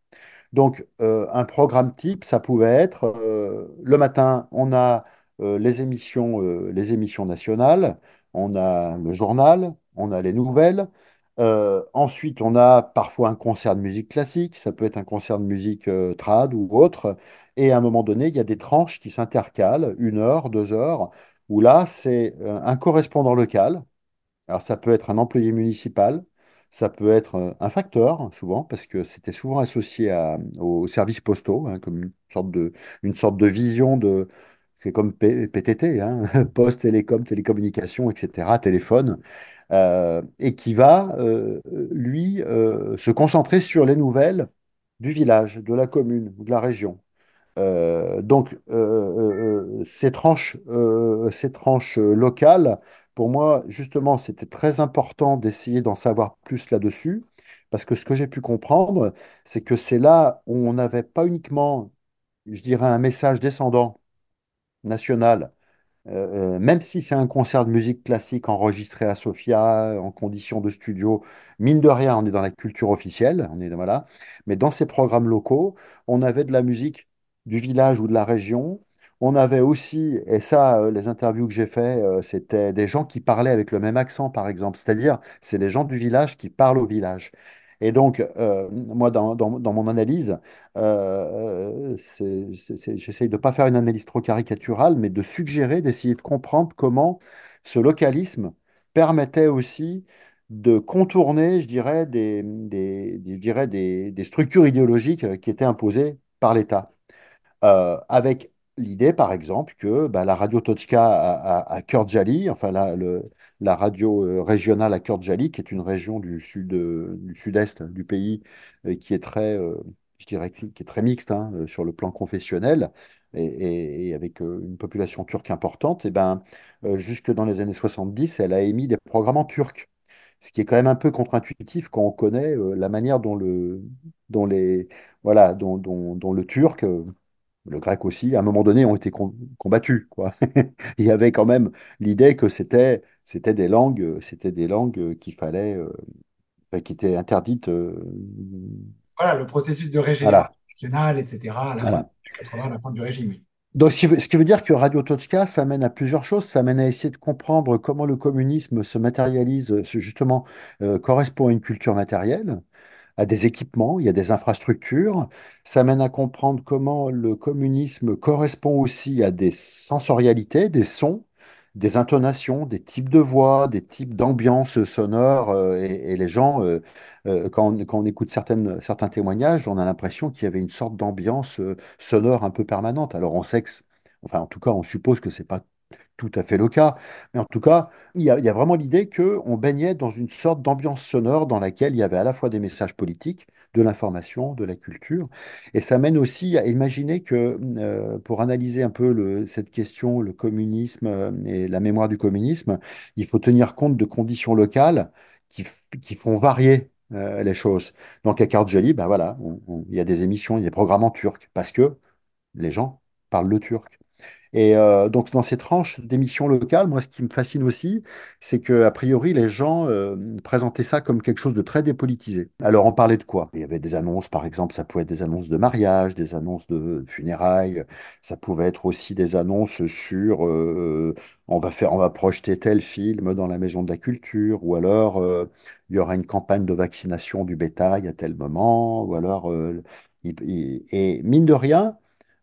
Donc, 0.54 0.86
euh, 1.02 1.28
un 1.32 1.46
programme 1.46 1.94
type, 1.96 2.24
ça 2.24 2.40
pouvait 2.40 2.68
être 2.68 3.06
euh, 3.06 3.68
le 3.84 3.98
matin, 3.98 4.48
on 4.52 4.74
a 4.74 5.06
euh, 5.42 5.58
les 5.60 5.82
émissions, 5.82 6.40
les 6.42 6.94
émissions 6.94 7.26
nationales, 7.26 8.00
on 8.34 8.56
a 8.56 8.98
le 8.98 9.14
journal, 9.14 9.76
on 9.96 10.12
a 10.12 10.22
les 10.22 10.34
nouvelles. 10.34 10.88
Ensuite, 11.94 12.42
on 12.42 12.56
a 12.56 12.82
parfois 12.82 13.30
un 13.30 13.36
concert 13.36 13.76
de 13.76 13.82
musique 13.82 14.10
classique, 14.10 14.56
ça 14.56 14.72
peut 14.74 14.84
être 14.86 14.98
un 14.98 15.04
concert 15.06 15.40
de 15.40 15.46
musique 15.46 15.90
trad 16.18 16.54
ou 16.54 16.68
autre. 16.72 17.18
Et 17.56 17.72
à 17.72 17.78
un 17.78 17.82
moment 17.82 18.04
donné, 18.04 18.28
il 18.28 18.36
y 18.36 18.40
a 18.40 18.44
des 18.44 18.58
tranches 18.58 19.00
qui 19.00 19.10
s'intercalent, 19.10 19.96
une 20.00 20.18
heure, 20.20 20.50
deux 20.50 20.74
heures, 20.74 21.12
où 21.48 21.62
là, 21.62 21.86
c'est 21.88 22.36
un 22.46 22.76
correspondant 22.78 23.34
local 23.36 23.84
alors, 24.48 24.62
ça 24.62 24.78
peut 24.78 24.92
être 24.92 25.10
un 25.10 25.18
employé 25.18 25.52
municipal, 25.52 26.24
ça 26.72 26.90
peut 26.90 27.12
être 27.12 27.36
euh, 27.36 27.54
un 27.60 27.70
facteur, 27.70 28.30
souvent, 28.34 28.64
parce 28.64 28.86
que 28.88 29.04
c'était 29.04 29.32
souvent 29.32 29.60
associé 29.60 30.12
à- 30.12 30.38
aux 30.60 30.88
services 30.88 31.22
postaux, 31.22 31.68
hein, 31.68 31.80
comme 31.80 31.98
une 32.00 32.12
sorte 33.16 33.38
de, 33.38 33.48
vision 33.48 33.98
de. 33.98 34.28
C'est 34.82 34.92
comme 34.94 35.14
PTT, 35.14 36.00
hein, 36.02 36.24
Poste, 36.54 36.82
Télécom, 36.82 37.24
télécommunications, 37.26 38.10
etc., 38.12 38.60
téléphone, 38.60 39.20
euh, 39.72 40.22
et 40.40 40.56
qui 40.56 40.74
va, 40.74 41.16
euh, 41.20 41.62
lui, 41.92 42.38
se 42.98 43.12
concentrer 43.12 43.60
sur 43.60 43.86
les 43.86 43.96
nouvelles 43.96 44.48
du 45.02 45.12
village, 45.12 45.58
de 45.58 45.74
la 45.74 45.88
commune 45.88 46.34
de 46.38 46.50
la 46.50 46.60
région. 46.62 47.00
Donc, 47.58 48.58
ces 49.86 50.12
tranches, 50.12 50.58
ces 51.32 51.52
tranches 51.52 51.98
locales, 51.98 52.80
pour 53.20 53.28
moi, 53.30 53.66
justement, 53.68 54.18
c'était 54.18 54.46
très 54.46 54.80
important 54.80 55.36
d'essayer 55.36 55.82
d'en 55.82 55.94
savoir 55.96 56.38
plus 56.46 56.72
là-dessus, 56.72 57.26
parce 57.70 57.84
que 57.84 57.94
ce 57.96 58.06
que 58.06 58.16
j'ai 58.16 58.28
pu 58.28 58.40
comprendre, 58.40 59.14
c'est 59.44 59.60
que 59.62 59.76
c'est 59.76 60.00
là 60.00 60.42
où 60.46 60.56
on 60.70 60.72
n'avait 60.74 61.04
pas 61.04 61.26
uniquement, 61.28 61.92
je 62.48 62.62
dirais, 62.62 62.88
un 62.88 63.00
message 63.00 63.40
descendant 63.42 64.00
national 64.84 65.54
euh, 66.08 66.56
euh, 66.58 66.60
même 66.60 66.82
si 66.82 67.02
c'est 67.02 67.16
un 67.16 67.28
concert 67.28 67.66
de 67.66 67.72
musique 67.72 68.04
classique 68.04 68.50
enregistré 68.50 69.06
à 69.06 69.16
Sofia, 69.16 69.96
en 70.02 70.12
conditions 70.12 70.62
de 70.62 70.70
studio, 70.70 71.24
mine 71.60 71.82
de 71.82 71.90
rien, 71.90 72.18
on 72.18 72.26
est 72.26 72.32
dans 72.32 72.42
la 72.42 72.52
culture 72.52 72.90
officielle, 72.92 73.50
on 73.54 73.62
est 73.62 73.70
voilà. 73.70 74.06
Mais 74.48 74.56
dans 74.58 74.72
ces 74.72 74.86
programmes 74.88 75.28
locaux, 75.30 75.76
on 76.08 76.22
avait 76.24 76.46
de 76.46 76.54
la 76.54 76.64
musique 76.64 77.08
du 77.46 77.58
village 77.60 78.00
ou 78.00 78.08
de 78.08 78.14
la 78.14 78.26
région. 78.26 78.82
On 79.22 79.36
avait 79.36 79.60
aussi, 79.60 80.18
et 80.28 80.40
ça, 80.40 80.82
euh, 80.82 80.92
les 80.92 81.10
interviews 81.10 81.48
que 81.48 81.54
j'ai 81.54 81.68
fait, 81.68 82.02
euh, 82.02 82.22
c'était 82.22 82.72
des 82.72 82.88
gens 82.88 83.04
qui 83.04 83.20
parlaient 83.20 83.52
avec 83.52 83.72
le 83.72 83.80
même 83.80 83.98
accent, 83.98 84.30
par 84.30 84.48
exemple. 84.48 84.78
C'est-à-dire, 84.78 85.20
c'est 85.42 85.58
des 85.58 85.70
gens 85.70 85.84
du 85.84 85.98
village 85.98 86.38
qui 86.38 86.50
parlent 86.50 86.78
au 86.78 86.86
village. 86.86 87.32
Et 87.82 87.92
donc, 87.92 88.20
euh, 88.38 88.70
moi, 88.72 89.12
dans, 89.12 89.36
mon 89.74 89.88
analyse, 89.88 90.40
euh, 90.78 91.96
j'essaye 91.98 93.30
de 93.30 93.36
ne 93.36 93.42
pas 93.42 93.54
faire 93.54 93.68
une 93.68 93.76
analyse 93.76 94.06
trop 94.06 94.22
caricaturale, 94.22 94.96
mais 94.96 95.10
de 95.10 95.22
suggérer, 95.22 95.82
d'essayer 95.82 96.16
de 96.16 96.22
comprendre 96.22 96.74
comment 96.76 97.20
ce 97.64 97.80
localisme 97.80 98.54
permettait 98.94 99.48
aussi 99.48 100.06
de 100.50 100.80
contourner, 100.80 101.62
je 101.62 101.68
dirais, 101.68 102.06
des, 102.06 102.42
je 102.42 103.36
dirais 103.38 103.68
des, 103.68 104.24
structures 104.24 104.68
idéologiques 104.68 105.40
qui 105.42 105.50
étaient 105.50 105.66
imposées 105.66 106.18
par 106.40 106.54
l'État. 106.54 106.94
Avec 107.62 108.52
l'idée, 108.80 109.14
par 109.14 109.32
exemple, 109.34 109.76
que 109.78 110.08
bah, 110.08 110.26
la 110.26 110.36
radio 110.36 110.62
Tochka 110.62 111.04
à, 111.64 111.82
Kurdjali, 111.84 112.50
enfin 112.50 112.72
la, 112.72 112.96
la 113.62 113.76
radio 113.76 114.24
euh, 114.26 114.42
régionale 114.42 114.94
à 114.94 115.00
Kurdjali, 115.00 115.52
qui 115.52 115.62
est 115.62 115.72
une 115.72 115.82
région 115.82 116.20
du 116.20 116.40
sud, 116.42 116.74
euh, 116.74 117.16
du 117.22 117.36
sud-est 117.36 117.84
du 117.84 118.04
pays, 118.06 118.42
qui 119.02 119.14
est 119.14 119.24
très, 119.24 119.56
euh, 119.58 119.76
je 120.18 120.26
dirais, 120.26 120.52
qui 120.52 120.66
est 120.80 120.86
très 120.86 121.02
mixte 121.02 121.32
hein, 121.32 121.52
sur 121.68 121.84
le 121.84 121.94
plan 121.94 122.12
confessionnel 122.12 122.92
et, 123.34 124.14
avec 124.16 124.40
une 124.40 124.78
population 124.78 125.24
turque 125.26 125.52
importante, 125.52 126.06
et 126.06 126.12
ben, 126.12 126.44
jusque 126.96 127.32
dans 127.32 127.46
les 127.46 127.62
années 127.62 127.74
70, 127.74 128.40
elle 128.40 128.54
a 128.54 128.62
émis 128.62 128.88
des 128.88 128.98
programmes 128.98 129.38
en 129.38 129.46
turc. 129.46 129.90
Ce 130.42 130.52
qui 130.54 130.62
est 130.62 130.66
quand 130.66 130.78
même 130.78 130.88
un 130.88 130.96
peu 130.96 131.12
contre-intuitif 131.12 131.90
quand 131.90 132.02
on 132.02 132.12
connaît 132.12 132.56
la 132.76 132.90
manière 132.90 133.20
dont 133.20 133.36
le, 133.36 133.82
dont 134.30 134.46
les, 134.46 134.88
voilà, 135.24 135.54
dont, 135.54 135.78
dont- 135.78 136.34
le 136.34 136.46
turc 136.46 136.86
le 137.70 137.80
grec 137.80 138.06
aussi, 138.06 138.36
à 138.36 138.40
un 138.40 138.42
moment 138.44 138.64
donné, 138.64 138.86
ont 138.86 138.96
été 138.96 139.12
com- 139.12 139.34
combattus, 139.58 140.08
quoi. 140.10 140.34
Il 140.98 141.06
y 141.06 141.12
avait 141.12 141.32
quand 141.32 141.46
même 141.46 141.72
l'idée 142.00 142.36
que 142.36 142.50
c'était 142.50 143.04
c'était 143.26 143.54
des 143.54 143.68
langues, 143.68 144.20
c'était 144.22 144.52
des 144.52 144.68
langues 144.68 145.18
qu'il 145.20 145.36
fallait, 145.36 145.76
euh, 145.76 145.92
qui 146.84 146.94
étaient 146.94 147.16
interdites. 147.18 147.70
euh, 147.70 147.96
Voilà, 149.18 149.36
le 149.36 149.46
processus 149.46 149.92
de 149.92 150.00
voilà, 150.22 150.50
régénération 150.50 150.58
nationale, 150.68 151.20
etc., 151.20 151.72
à 151.74 151.76
la 151.76 151.86
fin 151.86 152.00
des 152.00 152.04
voilà. 152.04 152.10
années 152.24 152.38
80, 152.40 152.66
à 152.66 152.70
la 152.70 152.80
fin 152.80 152.92
du 152.92 153.02
régime. 153.02 153.34
Donc, 153.76 153.92
ce 153.92 154.28
qui 154.28 154.38
veut, 154.38 154.46
dire 154.46 154.64
que 154.64 154.74
Radio 154.74 155.04
Tochka, 155.04 155.46
ça 155.46 155.64
mène 155.66 155.84
à 155.84 155.90
plusieurs 155.92 156.24
choses. 156.26 156.46
Ça 156.46 156.64
mène 156.64 156.80
à 156.80 156.88
essayer 156.88 157.12
de 157.12 157.18
comprendre 157.18 157.78
comment 157.78 158.06
le 158.06 158.16
communisme 158.16 158.84
se 158.84 158.98
matérialise, 158.98 159.84
se- 159.84 160.00
justement, 160.00 160.44
euh, 160.82 160.98
correspond 161.00 161.48
à 161.50 161.52
une 161.52 161.62
culture 161.62 161.94
matérielle. 161.96 162.62
À 163.20 163.26
des 163.26 163.46
équipements, 163.46 164.00
il 164.00 164.06
y 164.06 164.10
a 164.10 164.14
des 164.14 164.32
infrastructures. 164.32 165.30
Ça 165.66 165.84
mène 165.84 166.02
à 166.02 166.10
comprendre 166.10 166.64
comment 166.64 167.10
le 167.10 167.36
communisme 167.36 168.16
correspond 168.16 168.80
aussi 168.80 169.24
à 169.24 169.32
des 169.32 169.52
sensorialités, 169.52 170.70
des 170.70 170.86
sons, 170.86 171.26
des 171.76 171.98
intonations, 171.98 172.66
des 172.66 172.82
types 172.82 173.10
de 173.10 173.20
voix, 173.20 173.68
des 173.68 173.86
types 173.86 174.16
d'ambiance 174.16 174.84
sonore. 174.86 175.50
euh, 175.52 175.76
et, 175.76 176.16
les 176.18 176.30
gens, 176.30 176.64
euh, 176.64 176.82
euh, 177.28 177.50
quand 177.50 177.76
on, 177.94 178.06
écoute 178.06 178.30
certains 178.32 179.10
témoignages, 179.10 179.68
on 179.68 179.78
a 179.78 179.86
l'impression 179.86 180.32
qu'il 180.32 180.44
y 180.44 180.48
avait 180.48 180.60
une 180.60 180.70
sorte 180.70 180.96
d'ambiance 180.96 181.62
sonore 181.98 182.44
un 182.44 182.52
peu 182.52 182.66
permanente. 182.66 183.16
Alors 183.16 183.34
on 183.36 183.44
sait 183.44 183.62
que, 183.64 183.70
enfin 184.24 184.40
en 184.40 184.48
tout 184.48 184.60
cas, 184.60 184.72
on 184.72 184.84
suppose 184.84 185.20
que 185.20 185.30
c'est 185.30 185.44
pas 185.48 185.64
tout 186.20 186.32
à 186.36 186.44
fait 186.44 186.58
le 186.58 186.68
cas. 186.68 186.98
Mais 187.34 187.40
en 187.40 187.46
tout 187.46 187.62
cas, 187.62 187.90
il 188.14 188.22
y 188.24 188.30
a, 188.30 188.54
vraiment 188.54 188.76
l'idée 188.76 189.10
qu'on 189.10 189.58
baignait 189.58 189.96
dans 189.96 190.12
une 190.12 190.30
sorte 190.30 190.62
d'ambiance 190.62 191.02
sonore 191.02 191.48
dans 191.48 191.60
laquelle 191.60 191.94
il 191.96 191.98
y 192.00 192.04
avait 192.04 192.18
à 192.18 192.24
la 192.24 192.34
fois 192.34 192.50
des 192.50 192.60
messages 192.60 192.96
politiques, 192.96 193.48
de 193.74 193.82
l'information, 193.82 194.54
de 194.54 194.66
la 194.66 194.76
culture. 194.76 195.30
Et 195.74 195.80
ça 195.80 195.98
mène 195.98 196.18
aussi 196.18 196.58
à 196.58 196.66
imaginer 196.68 197.22
que 197.22 197.58
euh, 197.78 198.20
pour 198.20 198.42
analyser 198.42 198.84
un 198.84 198.90
peu 198.90 199.48
cette 199.48 199.72
question, 199.72 200.22
le 200.22 200.34
communisme 200.34 201.08
euh, 201.08 201.32
et 201.46 201.68
la 201.68 201.80
mémoire 201.80 202.10
du 202.10 202.18
communisme, 202.18 202.80
il 203.16 203.26
faut 203.26 203.40
tenir 203.40 203.76
compte 203.76 203.96
de 203.98 204.06
conditions 204.06 204.54
locales 204.56 205.12
qui, 205.50 205.64
font 206.16 206.36
varier. 206.36 206.92
euh, 207.14 207.44
les 207.44 207.54
choses. 207.56 207.94
Donc 208.24 208.40
à 208.42 208.46
Kardjali, 208.48 208.94
ben 208.94 209.08
voilà, 209.08 209.38
il 209.90 209.96
y 209.96 210.00
a 210.00 210.06
des 210.06 210.22
émissions, 210.24 210.58
il 210.58 210.62
y 210.62 210.64
a 210.66 210.70
des 210.70 210.72
programmes 210.72 211.04
en 211.04 211.12
turc, 211.12 211.50
parce 211.54 211.72
que 211.72 211.98
les 212.56 212.72
gens 212.72 213.02
parlent 213.30 213.50
le 213.50 213.60
turc. 213.60 213.99
Et 214.52 214.76
euh, 214.76 215.10
donc, 215.10 215.32
dans 215.32 215.44
ces 215.44 215.58
tranches 215.58 216.00
d'émissions 216.00 216.48
locales, 216.48 216.88
moi, 216.88 217.02
ce 217.02 217.08
qui 217.08 217.22
me 217.22 217.30
fascine 217.30 217.62
aussi, 217.64 218.04
c'est 218.40 218.60
que, 218.60 218.84
a 218.84 218.92
priori, 218.92 219.34
les 219.34 219.48
gens 219.48 219.88
euh, 219.88 220.16
présentaient 220.44 220.84
ça 220.84 221.02
comme 221.02 221.22
quelque 221.22 221.38
chose 221.40 221.54
de 221.54 221.62
très 221.62 221.84
dépolitisé. 221.84 222.50
Alors, 222.64 222.86
on 222.88 222.92
parlait 222.92 223.18
de 223.18 223.24
quoi? 223.24 223.50
Il 223.54 223.60
y 223.60 223.64
avait 223.64 223.78
des 223.80 223.94
annonces, 223.94 224.28
par 224.28 224.46
exemple, 224.46 224.74
ça 224.74 224.86
pouvait 224.86 225.04
être 225.04 225.10
des 225.10 225.22
annonces 225.22 225.50
de 225.50 225.58
mariage, 225.58 226.16
des 226.16 226.34
annonces 226.34 226.66
de 226.68 227.06
funérailles, 227.08 227.84
ça 228.24 228.38
pouvait 228.38 228.66
être 228.66 228.86
aussi 228.86 229.14
des 229.14 229.36
annonces 229.36 229.86
sur 229.86 230.46
euh, 230.48 231.14
on 231.48 231.60
va 231.60 231.70
faire, 231.70 231.94
on 231.94 231.98
va 231.98 232.10
projeter 232.10 232.58
tel 232.58 232.82
film 232.82 233.36
dans 233.36 233.48
la 233.48 233.60
maison 233.60 233.84
de 233.84 233.90
la 233.92 233.98
culture, 233.98 234.64
ou 234.64 234.76
alors 234.76 235.24
il 235.90 235.96
y 235.96 236.00
aura 236.00 236.16
une 236.16 236.26
campagne 236.26 236.66
de 236.66 236.74
vaccination 236.74 237.46
du 237.46 237.56
bétail 237.56 238.08
à 238.08 238.14
tel 238.14 238.36
moment, 238.36 239.04
ou 239.04 239.16
alors, 239.16 239.52
et 240.24 241.22
mine 241.24 241.46
de 241.46 241.54
rien, 241.54 241.98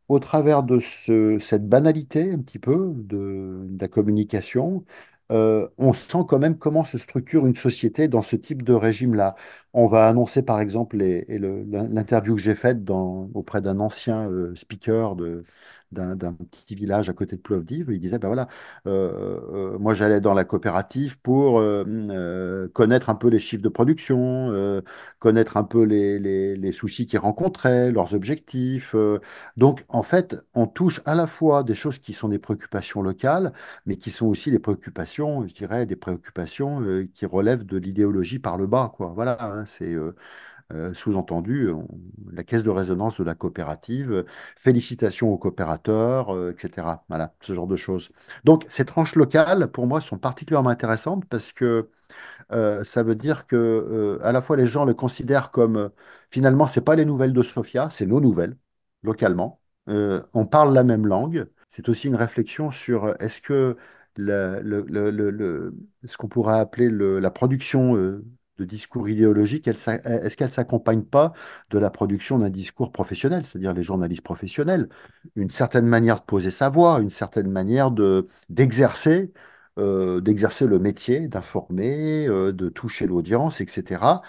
au 0.09 0.19
travers 0.19 0.63
de 0.63 0.79
ce- 0.81 1.39
cette 1.39 1.69
banalité 1.69 2.33
un 2.33 2.39
petit 2.41 2.59
peu 2.59 2.93
de, 2.97 3.67
la 3.81 3.89
communication, 3.89 4.85
euh, 5.33 5.69
on 5.79 5.93
sent 5.93 6.19
quand 6.29 6.39
même 6.39 6.57
comment 6.59 6.85
se 6.85 6.99
structure 6.99 7.47
une 7.47 7.57
société 7.57 8.07
dans 8.09 8.23
ce 8.23 8.37
type 8.37 8.63
de 8.63 8.73
régime-là. 8.73 9.35
On 9.73 9.87
va 9.87 10.07
annoncer 10.09 10.43
par 10.45 10.61
exemple, 10.61 10.97
l'interview 10.99 12.37
que 12.37 12.41
j'ai 12.43 12.55
faite 12.55 12.89
auprès 13.35 13.61
d'un 13.61 13.81
ancien 13.81 14.29
euh, 14.31 14.55
speaker 14.55 15.17
de, 15.17 15.39
d'un 15.93 16.17
petit 16.35 16.75
village 16.75 17.09
à 17.09 17.13
côté 17.13 17.37
de 17.37 17.41
Plovdiv. 17.43 17.89
Il 17.91 18.01
disait, 18.01 18.19
ben 18.19 18.29
voilà, 18.29 18.49
euh, 18.87 19.41
euh, 19.75 19.79
moi 19.79 19.95
j'allais 19.95 20.21
dans 20.21 20.35
la 20.35 20.45
coopérative 20.45 21.19
pour 21.21 21.59
euh, 21.61 21.85
euh, 22.11 22.69
connaître 22.69 23.11
un 23.11 23.15
peu 23.15 23.29
les 23.29 23.39
chiffres 23.39 23.63
de 23.63 23.69
production, 23.69 24.53
connaître 25.19 25.57
un 25.57 25.65
peu 25.65 25.83
les, 25.85 26.19
les- 26.19 26.73
soucis 26.73 27.07
qu'ils 27.07 27.19
rencontraient, 27.19 27.91
leurs 27.91 28.15
objectifs. 28.15 28.95
Donc 29.57 29.85
en 29.89 30.03
fait, 30.03 30.37
on 30.55 30.67
touche 30.67 31.01
à 31.07 31.15
la 31.15 31.27
fois 31.27 31.63
des 31.63 31.75
choses 31.75 31.99
qui 31.99 32.13
sont 32.13 32.29
des 32.29 32.39
préoccupations 32.39 33.03
locales, 33.03 33.53
mais 33.87 33.97
qui 33.97 34.11
sont 34.11 34.27
aussi 34.27 34.51
des 34.51 34.59
préoccupations, 34.59 35.47
je 35.47 35.55
dirais, 35.55 35.87
des 35.87 35.97
préoccupations 35.97 36.83
qui 37.15 37.27
relèvent 37.27 37.65
de 37.65 37.77
l'idéologie 37.79 38.39
par 38.39 38.57
le 38.59 38.67
bas, 38.67 38.93
quoi. 38.95 39.13
Voilà, 39.15 39.37
hein, 39.43 39.65
c'est 39.67 39.95
euh, 40.73 40.93
sous-entendu, 40.95 41.71
la 42.33 42.43
caisse 42.45 42.63
de 42.63 42.71
résonance 42.71 43.19
de 43.19 43.25
la 43.25 43.35
coopérative, 43.35 44.13
euh, 44.13 44.25
félicitations 44.57 45.31
aux 45.33 45.39
coopérateurs, 45.39 46.35
euh, 46.35 46.53
etc. 46.53 47.05
Voilà, 47.09 47.35
ce 47.41 47.53
genre 47.53 47.67
de 47.67 47.77
choses. 47.77 48.11
Donc, 48.45 48.65
ces 48.69 48.85
tranches 48.85 49.15
locales, 49.17 49.71
pour 49.71 49.87
moi, 49.87 50.01
sont 50.01 50.19
particulièrement 50.19 50.71
intéressantes 50.71 51.25
parce 51.27 51.53
que 51.53 51.89
ça 52.51 53.03
veut 53.03 53.15
dire 53.17 53.47
que 53.47 54.19
à 54.23 54.33
la 54.33 54.43
fois 54.43 54.57
les 54.57 54.67
gens 54.67 54.85
le 54.85 54.95
considèrent 54.95 55.51
comme 55.51 55.91
finalement, 56.31 56.67
c'est 56.67 56.81
pas 56.85 56.97
les 56.97 57.05
nouvelles 57.05 57.33
de 57.33 57.43
Sofia, 57.43 57.89
c'est 57.91 58.07
nos 58.07 58.21
nouvelles, 58.21 58.57
localement. 59.03 59.61
On 59.89 60.47
parle 60.47 60.75
la 60.75 60.85
même 60.85 61.07
langue. 61.07 61.47
C'est 61.69 61.89
aussi 61.89 62.09
une 62.09 62.17
réflexion 62.17 62.71
sur 62.71 63.15
est-ce 63.21 63.41
que 63.41 63.77
ce 64.19 66.17
qu'on 66.17 66.29
pourrait 66.29 66.59
appeler 66.59 66.89
le- 66.89 67.19
la 67.21 67.31
production 67.31 67.95
de 68.59 68.65
discours 68.65 69.09
s'a- 69.79 69.97
est-ce 69.97 70.37
qu'elle 70.37 70.51
s'accompagne 70.51 71.03
pas 71.03 71.33
de 71.71 71.79
la 71.79 71.91
production 71.91 72.39
d'un 72.39 72.51
discours 72.51 72.93
professionnel, 72.93 73.45
c'est-à-dire 73.45 73.73
les 73.75 73.83
journalistes 73.83 74.23
professionnels, 74.25 74.89
une 75.37 75.51
certaine 75.51 75.87
manière 75.87 76.21
de 76.21 76.25
poser 76.25 76.51
sa 76.51 76.69
voix, 76.69 77.01
une 77.01 77.11
certaine 77.11 77.51
manière 77.51 77.91
de 77.91 78.27
d'exercer 78.49 79.33
euh, 79.79 80.21
d'exercer 80.23 80.67
le 80.67 80.79
métier, 80.79 81.29
d'informer, 81.29 82.27
euh, 82.27 82.53
de 82.53 82.69
toucher 82.71 83.07
l'audience, 83.07 83.61
etc. 83.61 84.23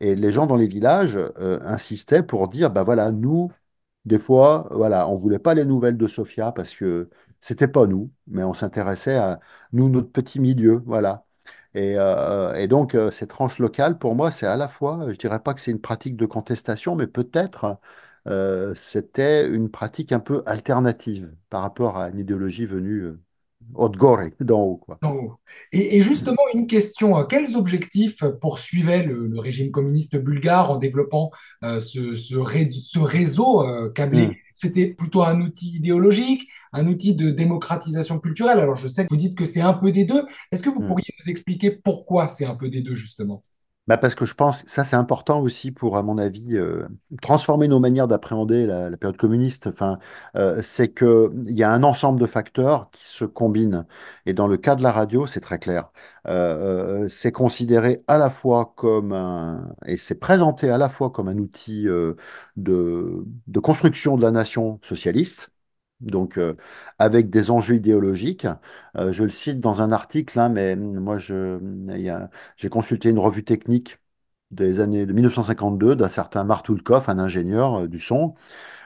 Et 0.00 0.14
les 0.16 0.32
gens 0.32 0.46
dans 0.46 0.56
les 0.56 0.66
villages 0.68 1.16
euh, 1.16 1.60
insistaient 1.64 2.22
pour 2.22 2.48
dire, 2.48 2.70
bah 2.70 2.82
voilà, 2.84 3.10
nous, 3.10 3.50
des 4.04 4.18
fois, 4.18 4.68
voilà, 4.72 5.08
on 5.08 5.14
voulait 5.16 5.38
pas 5.38 5.54
les 5.54 5.64
nouvelles 5.64 5.96
de 5.98 6.06
Sofia 6.06 6.52
parce 6.52 6.74
que 6.74 7.10
c'était 7.40 7.68
pas 7.68 7.86
nous, 7.86 8.10
mais 8.26 8.42
on 8.44 8.54
s'intéressait 8.54 9.16
à 9.16 9.40
nous, 9.72 9.88
notre 9.88 10.10
petit 10.10 10.40
milieu, 10.40 10.82
voilà. 10.86 11.23
Et, 11.74 11.94
euh, 11.98 12.54
et 12.54 12.68
donc, 12.68 12.94
euh, 12.94 13.10
cette 13.10 13.30
tranche 13.30 13.58
locale, 13.58 13.98
pour 13.98 14.14
moi, 14.14 14.30
c'est 14.30 14.46
à 14.46 14.56
la 14.56 14.68
fois, 14.68 15.10
je 15.12 15.16
dirais 15.18 15.40
pas 15.42 15.54
que 15.54 15.60
c'est 15.60 15.72
une 15.72 15.80
pratique 15.80 16.16
de 16.16 16.26
contestation, 16.26 16.94
mais 16.94 17.06
peut-être 17.08 17.78
euh, 18.28 18.74
c'était 18.74 19.48
une 19.48 19.70
pratique 19.70 20.12
un 20.12 20.20
peu 20.20 20.42
alternative 20.46 21.34
par 21.50 21.62
rapport 21.62 21.96
à 21.98 22.08
une 22.10 22.18
idéologie 22.20 22.66
venue 22.66 23.00
euh, 23.02 23.20
haute 23.74 23.96
gore, 23.96 24.20
d'en 24.40 24.60
haut, 24.62 24.76
quoi. 24.76 25.00
Et, 25.72 25.96
et 25.98 26.02
justement, 26.02 26.36
une 26.54 26.66
question, 26.66 27.18
euh, 27.18 27.24
quels 27.24 27.56
objectifs 27.56 28.24
poursuivait 28.40 29.02
le, 29.04 29.26
le 29.26 29.38
régime 29.40 29.70
communiste 29.70 30.16
bulgare 30.16 30.70
en 30.70 30.76
développant 30.76 31.30
euh, 31.62 31.80
ce, 31.80 32.14
ce 32.14 32.36
ré- 32.36 32.70
ce 32.72 32.98
réseau 32.98 33.62
euh, 33.62 33.90
câblé? 33.90 34.43
C'était 34.64 34.86
plutôt 34.86 35.22
un 35.22 35.42
outil 35.42 35.76
idéologique, 35.76 36.48
un 36.72 36.86
outil 36.86 37.14
de 37.14 37.30
démocratisation 37.30 38.18
culturelle. 38.18 38.58
Alors, 38.58 38.76
je 38.76 38.88
sais 38.88 39.04
que 39.04 39.10
vous 39.10 39.20
dites 39.20 39.36
que 39.36 39.44
c'est 39.44 39.60
un 39.60 39.74
peu 39.74 39.92
des 39.92 40.06
deux. 40.06 40.24
Est-ce 40.50 40.62
que 40.62 40.70
vous 40.70 40.80
hmm. 40.80 40.86
pourriez 40.86 41.14
nous 41.20 41.30
expliquer 41.30 41.70
pourquoi 41.70 42.30
c'est 42.30 42.46
un 42.46 42.54
peu 42.54 42.70
des 42.70 42.80
deux, 42.80 42.94
justement? 42.94 43.42
Bah 43.86 43.98
parce 43.98 44.14
que 44.14 44.24
je 44.24 44.32
pense 44.34 44.64
ça, 44.66 44.82
c'est 44.82 44.96
important 44.96 45.40
aussi 45.42 45.70
pour, 45.70 45.98
à 45.98 46.02
mon 46.02 46.16
avis, 46.16 46.56
euh, 46.56 46.88
transformer 47.20 47.68
nos 47.68 47.80
manières 47.80 48.08
d'appréhender 48.08 48.66
la, 48.66 48.88
la 48.88 48.96
période 48.96 49.18
communiste. 49.18 49.66
Enfin, 49.66 49.98
euh, 50.36 50.62
c'est 50.62 50.94
qu'il 50.94 51.30
y 51.50 51.62
a 51.62 51.70
un 51.70 51.82
ensemble 51.82 52.18
de 52.18 52.26
facteurs 52.26 52.90
qui 52.92 53.04
se 53.04 53.26
combinent. 53.26 53.86
Et 54.24 54.32
dans 54.32 54.46
le 54.46 54.56
cas 54.56 54.74
de 54.74 54.82
la 54.82 54.90
radio, 54.90 55.26
c'est 55.26 55.40
très 55.40 55.58
clair. 55.58 55.90
Euh, 56.26 57.04
euh, 57.04 57.08
c'est 57.10 57.32
considéré 57.32 58.02
à 58.08 58.16
la 58.16 58.30
fois 58.30 58.72
comme 58.76 59.12
un, 59.12 59.74
et 59.86 59.98
c'est 59.98 60.14
présenté 60.14 60.70
à 60.70 60.78
la 60.78 60.88
fois 60.88 61.10
comme 61.10 61.28
un 61.28 61.36
outil 61.38 61.86
euh, 61.86 62.14
de, 62.56 63.24
de 63.48 63.60
construction 63.60 64.16
de 64.16 64.22
la 64.22 64.30
nation 64.30 64.80
socialiste. 64.82 65.53
Donc, 66.00 66.36
euh, 66.38 66.54
avec 66.98 67.30
des 67.30 67.50
enjeux 67.50 67.76
idéologiques. 67.76 68.46
Euh, 68.96 69.12
je 69.12 69.24
le 69.24 69.30
cite 69.30 69.60
dans 69.60 69.80
un 69.80 69.90
article, 69.92 70.38
hein, 70.38 70.48
mais 70.50 70.76
moi, 70.76 71.18
y 71.96 72.08
a- 72.08 72.30
j'ai 72.56 72.68
consulté 72.68 73.08
une 73.10 73.18
revue 73.18 73.44
technique 73.44 73.98
des 74.50 74.80
années 74.80 75.06
de 75.06 75.12
1952 75.12 75.96
d'un 75.96 76.08
certain 76.08 76.44
Martoulkov, 76.44 77.04
un 77.08 77.18
ingénieur 77.18 77.82
euh, 77.84 77.88
du 77.88 77.98
son. 78.00 78.34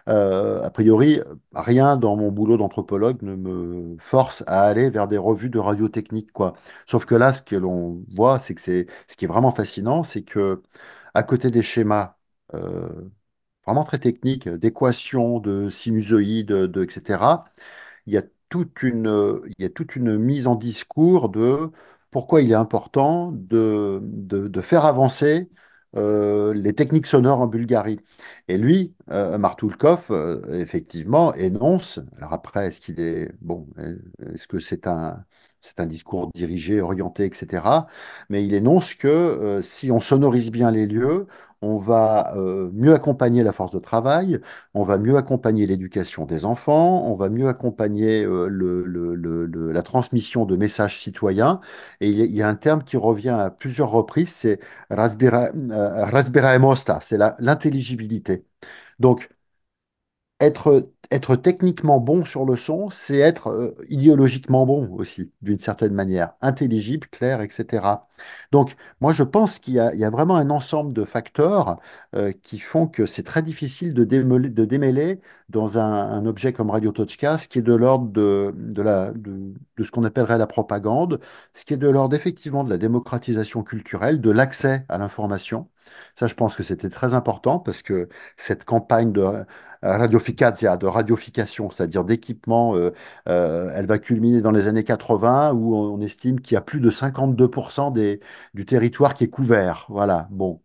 A 0.07 0.71
priori, 0.71 1.21
rien 1.55 1.97
dans 1.97 2.16
mon 2.16 2.31
boulot 2.33 2.57
d'anthropologue 2.57 3.23
ne 3.23 3.37
me 3.37 3.97
force 3.99 4.42
à 4.47 4.62
aller 4.62 4.90
vers 4.90 5.09
des 5.09 5.18
revues 5.18 5.51
de 5.51 5.59
radiotechnique, 5.59 6.33
quoi. 6.33 6.55
Sauf 6.87 7.05
que 7.07 7.14
là, 7.14 7.33
ce 7.33 7.42
que 7.42 7.57
l'on 7.57 8.03
voit, 8.14 8.38
c'est 8.38 8.55
que 8.55 8.61
c'est 8.61 8.87
ce 9.09 9.16
qui 9.16 9.25
est 9.27 9.29
vraiment 9.29 9.51
fascinant, 9.53 10.03
c'est 10.05 10.23
que 10.23 10.62
à 11.14 11.23
côté 11.23 11.51
des 11.51 11.62
schémas 11.62 12.16
vraiment 13.68 13.85
très 13.85 13.98
techniques, 13.98 14.48
d'équations, 14.48 15.40
de 15.40 15.70
sinusoïdes, 15.70 16.48
de, 16.48 16.83
etc., 16.85 17.44
il 18.07 18.14
y 18.14 18.16
a 18.18 18.22
toute 18.48 18.83
une, 18.83 19.09
euh, 19.09 19.42
il 19.59 19.62
y 19.62 19.66
a 19.66 19.70
toute 19.70 19.96
une 19.96 20.16
mise 20.18 20.46
en 20.46 20.54
discours 20.57 21.28
de 21.28 21.70
pourquoi 22.11 22.40
il 22.42 22.50
est 22.52 22.54
important 22.54 23.31
de, 23.33 24.00
de, 24.02 24.61
faire 24.62 24.85
avancer 24.87 25.50
euh, 25.96 26.54
les 26.54 26.74
techniques 26.74 27.07
sonores 27.07 27.40
en 27.40 27.46
Bulgarie. 27.46 28.00
Et 28.48 28.59
lui, 28.59 28.94
euh, 29.11 29.38
Martoulkov, 29.38 30.07
euh, 30.11 30.40
effectivement, 30.61 31.35
énonce, 31.35 32.00
alors 32.16 32.33
après, 32.33 32.68
est-ce 32.68 32.81
qu'il 32.81 33.00
est, 33.00 33.33
bon, 33.42 33.68
euh, 33.78 33.96
est-ce 34.35 34.48
que 34.48 34.59
c'est 34.59 34.87
un, 34.87 35.24
c'est 35.61 35.81
un 35.81 35.87
discours 35.87 36.31
dirigé, 36.35 36.81
orienté, 36.81 37.25
etc. 37.27 37.88
Mais 38.31 38.44
il 38.44 38.55
énonce 38.55 38.94
que 38.94 39.09
euh, 39.09 39.62
si 39.62 39.90
on 39.90 40.01
sonorise 40.01 40.51
bien 40.51 40.71
les 40.71 40.87
lieux, 40.87 41.27
on 41.61 41.77
va 41.77 42.35
euh, 42.37 42.71
mieux 42.73 42.94
accompagner 42.94 43.42
la 43.42 43.53
force 43.53 43.73
de 43.73 43.81
travail, 43.81 44.40
on 44.75 44.83
va 44.85 44.97
mieux 44.99 45.16
accompagner 45.16 45.66
l'éducation 45.66 46.25
des 46.25 46.44
enfants, 46.44 47.03
on 47.05 47.14
va 47.14 47.29
mieux 47.29 47.49
accompagner 47.49 48.25
euh, 48.25 48.49
la 49.73 49.83
transmission 49.83 50.44
de 50.47 50.57
messages 50.57 51.01
citoyens. 51.01 51.61
Et 52.01 52.09
il 52.11 52.21
y, 52.21 52.37
y 52.37 52.42
a 52.42 52.49
un 52.49 52.55
terme 52.55 52.83
qui 52.85 52.97
revient 52.97 53.31
à 53.31 53.51
plusieurs 53.51 53.90
reprises, 53.90 54.31
c'est 54.31 54.61
Razbira, 54.90 55.49
Razbiraemosta, 55.71 57.01
c'est 57.03 57.18
l'intelligibilité. 57.38 58.44
Donc, 58.99 59.31
être, 60.40 60.90
être 61.11 61.37
techniquement 61.37 61.98
bon 62.01 62.24
sur 62.24 62.44
le 62.44 62.57
son, 62.57 62.90
c'est 62.90 63.18
être 63.18 63.48
euh, 63.48 63.74
idéologiquement 63.88 64.66
bon 64.66 64.88
aussi, 64.92 65.33
d'une 65.42 65.59
certaine 65.59 65.92
manière, 65.92 66.35
intelligible, 66.40 67.09
clair, 67.09 67.40
etc. 67.40 67.87
Donc, 68.53 68.77
moi, 69.01 69.12
je 69.12 69.22
pense 69.24 69.59
qu'il 69.59 69.74
y 69.74 69.81
a, 69.81 70.11
vraiment 70.11 70.37
un 70.37 70.51
ensemble 70.51 70.92
de 70.92 71.05
facteurs 71.05 71.79
euh, 72.14 72.33
qui 72.42 72.59
font 72.59 72.87
que 72.87 73.07
c'est 73.07 73.22
très 73.22 73.42
difficile 73.42 73.94
de 73.94 74.05
démêler, 74.05 75.20
dans 75.48 75.79
un, 75.79 76.27
objet 76.27 76.53
comme 76.53 76.70
Radio 76.70 76.92
Tochka, 76.92 77.38
ce 77.38 77.48
qui 77.48 77.59
est 77.59 77.62
de 77.62 77.74
l'ordre 77.74 78.09
de, 78.12 78.55
de 78.55 79.85
ce 79.85 79.90
qu'on 79.90 80.05
appellerait 80.05 80.38
la 80.38 80.46
propagande, 80.46 81.20
ce 81.55 81.64
qui 81.64 81.74
est 81.74 81.79
de 81.79 81.88
l'ordre 81.88 82.14
effectivement 82.14 82.64
de 82.64 82.70
la 82.70 82.79
démocratisation 82.79 83.62
culturelle, 83.62 84.20
de 84.20 84.31
l'accès 84.31 84.85
à 84.88 84.98
l'information. 84.98 85.68
Ça, 86.14 86.27
je 86.27 86.35
pense 86.35 86.57
que 86.57 86.62
c'était 86.62 86.90
très 86.90 87.14
important 87.14 87.59
parce 87.59 87.83
que 87.83 88.09
cette 88.37 88.64
campagne 88.64 89.12
de 89.12 89.44
radioficazia, 89.83 90.77
de 90.77 90.87
radification, 90.87 91.70
c'est-à-dire 91.70 92.05
d'équipement, 92.05 92.74
euh, 92.77 92.92
euh, 93.29 93.70
elle 93.74 93.87
va 93.87 93.98
culminer 93.98 94.40
dans 94.40 94.51
les 94.51 94.66
années 94.66 94.85
80 94.85 95.53
où 95.53 95.74
on 95.77 96.01
estime 96.01 96.40
qu'il 96.40 96.55
y 96.55 96.59
a 96.59 96.61
plus 96.61 96.81
de 96.81 96.90
52% 96.90 97.90
des, 97.90 98.20
du 98.55 98.66
territoire 98.66 99.14
qui 99.14 99.24
est 99.24 99.31
couvert. 99.31 99.87
Voilà, 99.88 100.29
bon. 100.31 100.61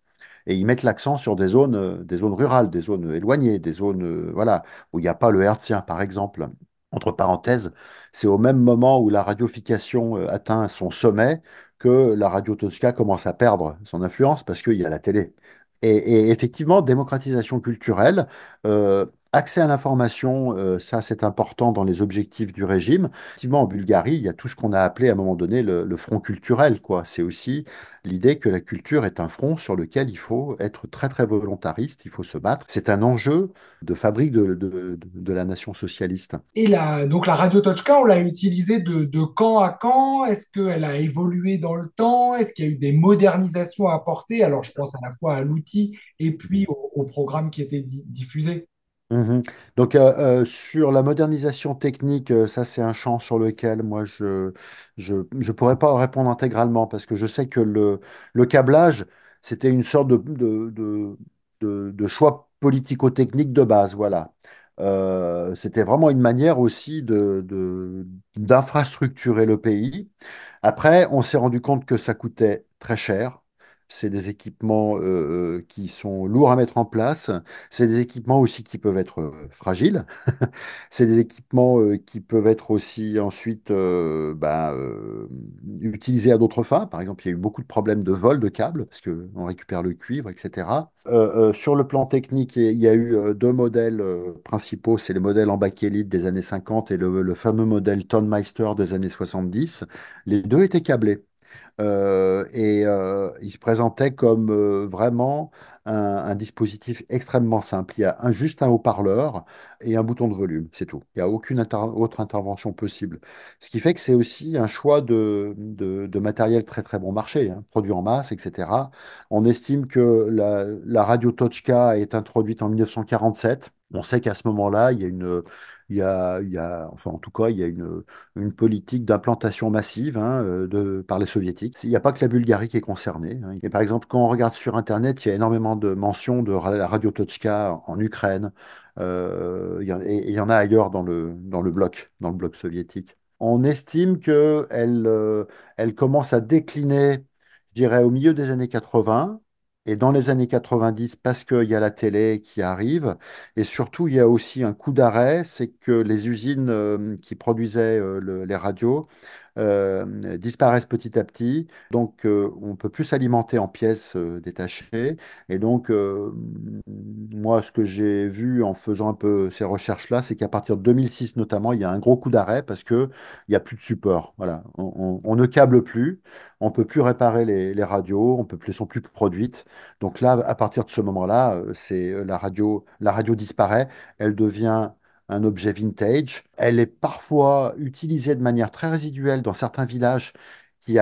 Et 0.45 0.55
ils 0.55 0.65
mettent 0.65 0.83
l'accent 0.83 1.17
sur 1.17 1.36
des 1.36 1.47
zones, 1.47 1.75
euh, 1.75 2.03
des 2.03 2.17
zones 2.17 2.33
rurales, 2.33 2.69
des 2.69 2.81
zones 2.81 3.13
éloignées, 3.13 3.59
des 3.59 3.73
zones 3.73 4.03
euh, 4.03 4.31
voilà, 4.33 4.63
où 4.91 4.99
il 4.99 5.03
n'y 5.03 5.07
a 5.07 5.13
pas 5.15 5.31
le 5.31 5.41
hertzien, 5.41 5.81
par 5.81 6.01
exemple. 6.01 6.49
Entre 6.91 7.12
parenthèses, 7.12 7.73
c'est 8.12 8.27
au 8.27 8.38
même 8.38 8.59
moment 8.59 8.99
où 9.01 9.09
la 9.09 9.23
radification 9.23 10.17
euh, 10.17 10.27
atteint 10.29 10.67
son 10.67 10.91
sommet 10.91 11.41
la 11.89 12.29
radio 12.29 12.55
Tochka 12.55 12.91
commence 12.93 13.27
à 13.27 13.33
perdre 13.33 13.77
son 13.85 14.01
influence 14.03 14.43
parce 14.43 14.61
qu'il 14.61 14.73
y 14.75 14.85
a 14.85 14.89
la 14.89 14.99
télé. 14.99 15.33
Et, 15.81 15.89
et 15.97 16.29
effectivement, 16.31 16.81
démocratisation 16.81 17.59
culturelle, 17.59 18.27
euh, 18.65 19.05
accès 19.33 19.59
à 19.61 19.67
l'information, 19.67 20.55
euh, 20.55 20.79
ça 20.79 21.01
c'est 21.01 21.23
important 21.23 21.71
dans 21.71 21.83
les 21.83 22.01
objectifs 22.01 22.53
du 22.53 22.63
régime. 22.63 23.09
Effectivement, 23.31 23.63
en 23.63 23.65
Bulgarie, 23.65 24.15
il 24.15 24.21
y 24.21 24.29
a 24.29 24.33
tout 24.33 24.47
ce 24.47 24.55
qu'on 24.55 24.71
a 24.71 24.81
appelé 24.81 25.09
à 25.09 25.13
un 25.13 25.15
moment 25.15 25.35
donné 25.35 25.63
le, 25.63 25.97
front 25.97 26.19
culturel. 26.19 26.79
C'est 27.05 27.21
aussi 27.21 27.65
l'idée 28.03 28.37
que 28.37 28.49
la 28.49 28.59
culture 28.59 29.05
est 29.05 29.19
un 29.19 29.27
front 29.27 29.57
sur 29.57 29.75
lequel 29.75 30.09
il 30.09 30.17
faut 30.17 30.55
être 30.59 30.87
très 30.87 31.09
très 31.09 31.25
volontariste, 31.25 32.05
il 32.05 32.11
faut 32.11 32.23
se 32.23 32.37
battre. 32.37 32.65
C'est 32.69 32.89
un 32.89 33.01
enjeu 33.01 33.51
de 33.81 33.93
fabrique 33.93 34.31
de, 34.31 35.33
la 35.33 35.45
nation 35.45 35.73
socialiste. 35.73 36.35
Et 36.55 36.67
donc 37.07 37.25
la 37.25 37.35
radio 37.35 37.61
Tochka, 37.61 37.99
on 37.99 38.05
l'a 38.05 38.19
utilisée 38.19 38.79
de, 38.79 39.23
quand 39.23 39.59
à 39.59 39.71
quand? 39.71 40.25
Est-ce 40.25 40.47
qu'elle 40.51 40.83
a 40.83 40.97
évolué 40.97 41.57
dans 41.57 41.75
le 41.75 41.89
temps? 41.95 42.35
Est-ce 42.35 42.53
qu'il 42.53 42.65
y 42.65 42.67
a 42.67 42.71
eu 42.71 42.77
des 42.77 42.91
modernisations 42.91 43.87
à 43.87 43.95
apporter? 43.95 44.43
Alors, 44.43 44.63
je 44.63 44.71
pense 44.73 44.93
à 44.95 44.99
la 45.01 45.11
fois 45.11 45.35
à 45.35 45.43
l'outil 45.43 45.97
et 46.19 46.35
puis 46.35 46.65
au, 46.67 47.03
programme 47.03 47.49
qui 47.49 47.61
était 47.61 47.81
di- 47.81 48.03
diffusé. 48.07 48.67
Mhm. 49.13 49.43
Donc, 49.76 49.95
euh, 49.95 50.41
euh, 50.41 50.45
sur 50.45 50.91
la 50.91 51.04
modernisation 51.04 51.76
technique, 51.76 52.32
euh, 52.32 52.47
ça, 52.47 52.65
c'est 52.65 52.82
un 52.82 52.93
champ 52.93 53.19
sur 53.19 53.38
lequel 53.38 53.84
moi, 53.84 54.06
je 54.06 54.54
je, 54.97 55.15
pourrais 55.52 55.78
pas 55.78 55.95
répondre 55.97 56.30
intégralement 56.32 56.88
parce 56.88 57.06
que 57.06 57.15
je 57.15 57.28
sais 57.28 57.47
que 57.47 57.60
le, 57.60 57.99
le 58.34 58.45
câblage, 58.45 59.06
c'était 59.43 59.69
une 59.69 59.84
sorte 59.84 60.08
de, 60.08 60.17
de, 60.17 60.71
de, 61.62 62.08
choix 62.08 62.49
politico-technique 62.60 63.54
de 63.54 63.63
base. 63.63 63.93
Voilà. 63.95 64.34
C'était 65.56 65.84
vraiment 65.84 66.10
une 66.10 66.19
manière 66.19 66.60
aussi 66.60 67.04
de, 67.04 67.41
de- 67.47 68.08
d'infrastructurer 68.36 69.45
le 69.45 69.60
pays. 69.60 70.10
Après, 70.63 71.08
on 71.12 71.21
s'est 71.23 71.38
rendu 71.38 71.62
compte 71.62 71.86
que 71.86 71.97
ça 71.97 72.13
coûtait 72.15 72.65
très 72.80 72.97
cher. 72.97 73.42
C'est 73.95 74.10
des 74.10 74.29
équipements 74.29 74.97
euh, 74.97 75.01
euh, 75.60 75.65
qui 75.69 75.88
sont 75.88 76.25
lourds 76.25 76.51
à 76.51 76.56
mettre 76.56 76.79
en 76.79 76.84
place. 76.86 77.29
C'est 77.69 77.86
des 77.86 77.99
équipements 77.99 78.39
aussi 78.41 78.63
qui 78.63 78.79
peuvent 78.79 78.97
être 78.97 79.21
euh, 79.21 79.32
fragiles. 79.51 80.08
C'est 80.89 81.06
des 81.06 81.19
équipements 81.19 81.79
qui 82.08 82.19
peuvent 82.19 82.47
être 82.47 82.71
aussi 82.71 83.19
ensuite 83.19 83.71
bah, 83.71 84.75
utilisés 85.82 86.32
à 86.32 86.38
d'autres 86.39 86.63
fins. 86.63 86.88
Par 86.88 87.01
exemple, 87.01 87.23
il 87.23 87.29
y 87.29 87.32
a 87.32 87.36
eu 87.36 87.39
beaucoup 87.39 87.62
de 87.62 87.67
problèmes 87.67 88.03
de 88.03 88.12
vol 88.12 88.39
de 88.39 88.49
câbles 88.49 88.88
parce 88.88 89.01
qu'on 89.01 89.45
récupère 89.45 89.84
le 89.84 89.93
cuivre, 89.93 90.29
etc. 90.29 90.67
Sur 91.53 91.75
le 91.75 91.88
plan 91.88 92.06
technique, 92.08 92.56
il 92.56 92.77
y 92.77 92.88
a 92.88 92.95
eu 92.95 93.36
deux 93.36 93.51
modèles 93.53 94.03
principaux. 94.43 94.97
C'est 94.97 95.13
le 95.13 95.19
modèle 95.19 95.49
en 95.49 95.58
bakélite 95.58 96.10
des 96.10 96.25
années 96.25 96.41
50 96.41 96.91
et 96.91 96.97
le 96.97 97.36
fameux 97.36 97.65
modèle 97.65 98.06
Tonmeister 98.08 98.71
des 98.75 98.93
années 98.93 99.10
70. 99.10 99.86
Les 100.25 100.41
deux 100.41 100.63
étaient 100.63 100.82
câblés. 100.82 101.23
Euh, 101.81 102.45
et 102.53 102.85
euh, 102.85 103.31
il 103.41 103.51
se 103.51 103.57
présentait 103.57 104.13
comme 104.13 104.51
euh, 104.51 104.87
vraiment 104.87 105.51
un, 105.85 106.35
dispositif 106.35 107.03
extrêmement 107.09 107.61
simple. 107.61 107.95
Il 107.97 108.01
y 108.01 108.05
a 108.05 108.31
juste 108.31 108.61
un 108.63 108.69
haut-parleur 108.69 109.43
et 109.81 109.97
un 109.97 110.03
bouton 110.03 110.27
de 110.29 110.33
volume, 110.33 110.69
c'est 110.71 110.85
tout. 110.85 111.03
Il 111.15 111.19
n'y 111.19 111.23
a 111.23 111.27
aucune 111.27 111.59
autre 111.59 112.19
intervention 112.21 112.71
possible. 112.73 113.19
Ce 113.59 113.69
qui 113.69 113.79
fait 113.81 113.93
que 113.93 113.99
c'est 113.99 114.13
aussi 114.13 114.57
un 114.57 114.67
choix 114.67 115.01
de 115.01 115.53
matériel 116.19 116.63
très 116.63 116.83
très 116.83 116.99
bon 116.99 117.11
marché, 117.11 117.49
hein, 117.51 117.65
produit 117.71 117.91
en 117.91 118.01
masse, 118.01 118.31
etc. 118.31 118.69
On 119.29 119.43
estime 119.45 119.87
que 119.87 120.27
la, 120.31 120.65
la 120.85 121.03
radio 121.03 121.31
Tochka 121.31 121.97
est 121.97 122.15
introduite 122.15 122.61
en 122.61 122.69
1947. 122.69 123.71
On 123.93 124.03
sait 124.03 124.21
qu'à 124.21 124.33
ce 124.33 124.47
moment-là, 124.47 124.91
il 124.93 125.01
y 125.01 125.05
a 125.05 125.07
une, 125.07 125.43
il 125.89 125.97
y 125.97 126.01
a, 126.01 126.41
il 126.41 126.49
y 126.49 126.57
a, 126.57 126.89
enfin 126.91 127.11
en 127.11 127.17
tout 127.19 127.31
cas, 127.31 127.49
il 127.49 127.57
y 127.57 127.63
a 127.63 127.67
une, 127.67 128.03
une 128.35 128.53
politique 128.53 129.05
d'implantation 129.05 129.69
massive 129.69 130.17
hein, 130.17 130.41
euh, 130.43 130.67
de, 130.67 131.01
par 131.07 131.19
les 131.19 131.25
soviétiques. 131.25 131.77
Il 131.83 131.89
n'y 131.89 131.95
a 131.95 131.99
pas 131.99 132.11
que 132.13 132.21
la 132.21 132.27
Bulgarie 132.27 132.67
qui 132.69 132.77
est 132.77 132.81
concernée. 132.81 133.39
hein. 133.43 133.69
Par 133.69 133.81
exemple, 133.81 134.07
quand 134.09 134.19
on 134.23 134.27
regarde 134.27 134.53
sur 134.55 134.75
Internet, 134.77 135.25
il 135.25 135.29
y 135.29 135.31
a 135.31 135.35
énormément 135.35 135.75
de 135.75 135.93
mentions 135.93 136.43
de 136.43 136.51
la 136.53 136.87
radio 136.87 137.11
Tochka 137.11 137.81
en 137.87 137.99
Ukraine. 137.99 138.51
Euh, 138.99 139.79
il 139.81 139.87
y 139.87 139.93
en, 139.93 140.01
et 140.01 140.17
et 140.17 140.29
il 140.29 140.33
y 140.35 140.39
en 140.39 140.49
a 140.49 140.55
ailleurs 140.55 140.89
dans 140.91 141.01
le, 141.03 141.33
dans 141.37 141.61
le 141.61 141.71
bloc, 141.71 142.11
dans 142.19 142.29
le 142.29 142.35
bloc 142.35 142.55
soviétique. 142.55 143.17
On 143.39 143.63
estime 143.63 144.19
qu'elle 144.19 145.05
euh, 145.07 145.45
elle 145.77 145.95
commence 145.95 146.33
à 146.33 146.41
décliner, 146.41 147.25
je 147.75 147.81
dirais, 147.81 148.03
au 148.03 148.09
milieu 148.11 148.33
des 148.33 148.51
années 148.51 148.67
80. 148.69 149.41
Et 149.85 149.97
dans 149.97 150.11
les 150.11 150.29
années 150.29 150.47
90, 150.47 151.17
parce 151.17 151.43
qu'il 151.43 151.63
y 151.69 151.75
a 151.75 151.79
la 151.81 151.91
télé 151.91 152.41
qui 152.41 152.61
arrive, 152.61 153.17
et 153.57 153.65
surtout, 153.65 154.07
il 154.07 154.13
y 154.15 154.19
a 154.21 154.29
aussi 154.29 154.63
un 154.63 154.73
coup 154.73 154.93
d'arrêt, 154.93 155.43
c'est 155.43 155.67
que 155.69 155.91
les 155.91 156.29
usines 156.29 156.69
euh, 156.69 157.17
qui 157.17 157.35
produisaient 157.35 157.99
euh, 157.99 158.19
le- 158.21 158.45
les 158.45 158.55
radios 158.55 159.07
euh, 159.57 160.37
disparaissent 160.37 160.85
petit 160.85 161.17
à 161.17 161.23
petit. 161.23 161.67
Donc, 161.91 162.25
euh, 162.25 162.51
on 162.61 162.75
peut 162.75 162.89
plus 162.89 163.05
s'alimenter 163.05 163.57
en 163.59 163.67
pièces 163.67 164.15
euh, 164.15 164.39
détachées. 164.39 165.17
Et 165.49 165.59
donc, 165.59 165.89
euh, 165.91 166.31
moi, 167.31 167.61
ce 167.61 167.71
que 167.71 167.83
j'ai 167.83 168.27
vu 168.27 168.63
en 168.63 168.73
faisant 168.73 169.09
un 169.09 169.13
peu 169.13 169.49
ces 169.51 169.63
recherches-là, 169.63 170.21
c'est 170.21 170.35
qu'à 170.35 170.47
partir 170.47 170.77
de 170.77 170.81
2006 170.83 171.37
notamment, 171.37 171.73
il 171.73 171.81
y 171.81 171.83
a 171.83 171.89
un 171.89 171.99
gros 171.99 172.17
coup 172.17 172.29
d'arrêt 172.29 172.63
parce 172.63 172.83
qu'il 172.83 173.09
n'y 173.49 173.55
a 173.55 173.59
plus 173.59 173.75
de 173.75 173.81
support. 173.81 174.33
Voilà. 174.37 174.63
On, 174.77 175.35
ne 175.35 175.45
câble 175.45 175.83
plus, 175.83 176.21
on 176.59 176.67
ne 176.67 176.73
peut 176.73 176.85
plus 176.85 177.01
réparer 177.01 177.45
les, 177.45 177.73
les 177.73 177.83
radios, 177.83 178.37
on 178.39 178.45
peut 178.45 178.57
plus, 178.57 178.73
sont 178.73 178.85
plus 178.85 179.01
produites. 179.01 179.65
Donc 179.99 180.21
là, 180.21 180.33
à 180.45 180.55
partir 180.55 180.85
de 180.85 180.89
ce 180.91 181.01
moment-là, 181.01 181.61
c'est 181.73 182.23
la 182.25 182.37
radio, 182.37 182.85
la 182.99 183.11
radio 183.11 183.35
disparaît, 183.35 183.87
elle 184.17 184.35
devient 184.35 184.91
un 185.33 185.43
objet 185.43 185.73
vintage. 185.73 186.43
Elle 186.57 186.79
est 186.79 186.85
parfois 186.87 187.73
utilisée 187.77 188.35
de 188.35 188.41
manière 188.41 188.71
très 188.71 188.89
résiduelle 188.89 189.41
dans 189.41 189.53
certains 189.53 189.85
villages 189.85 190.33
qui, 190.79 190.97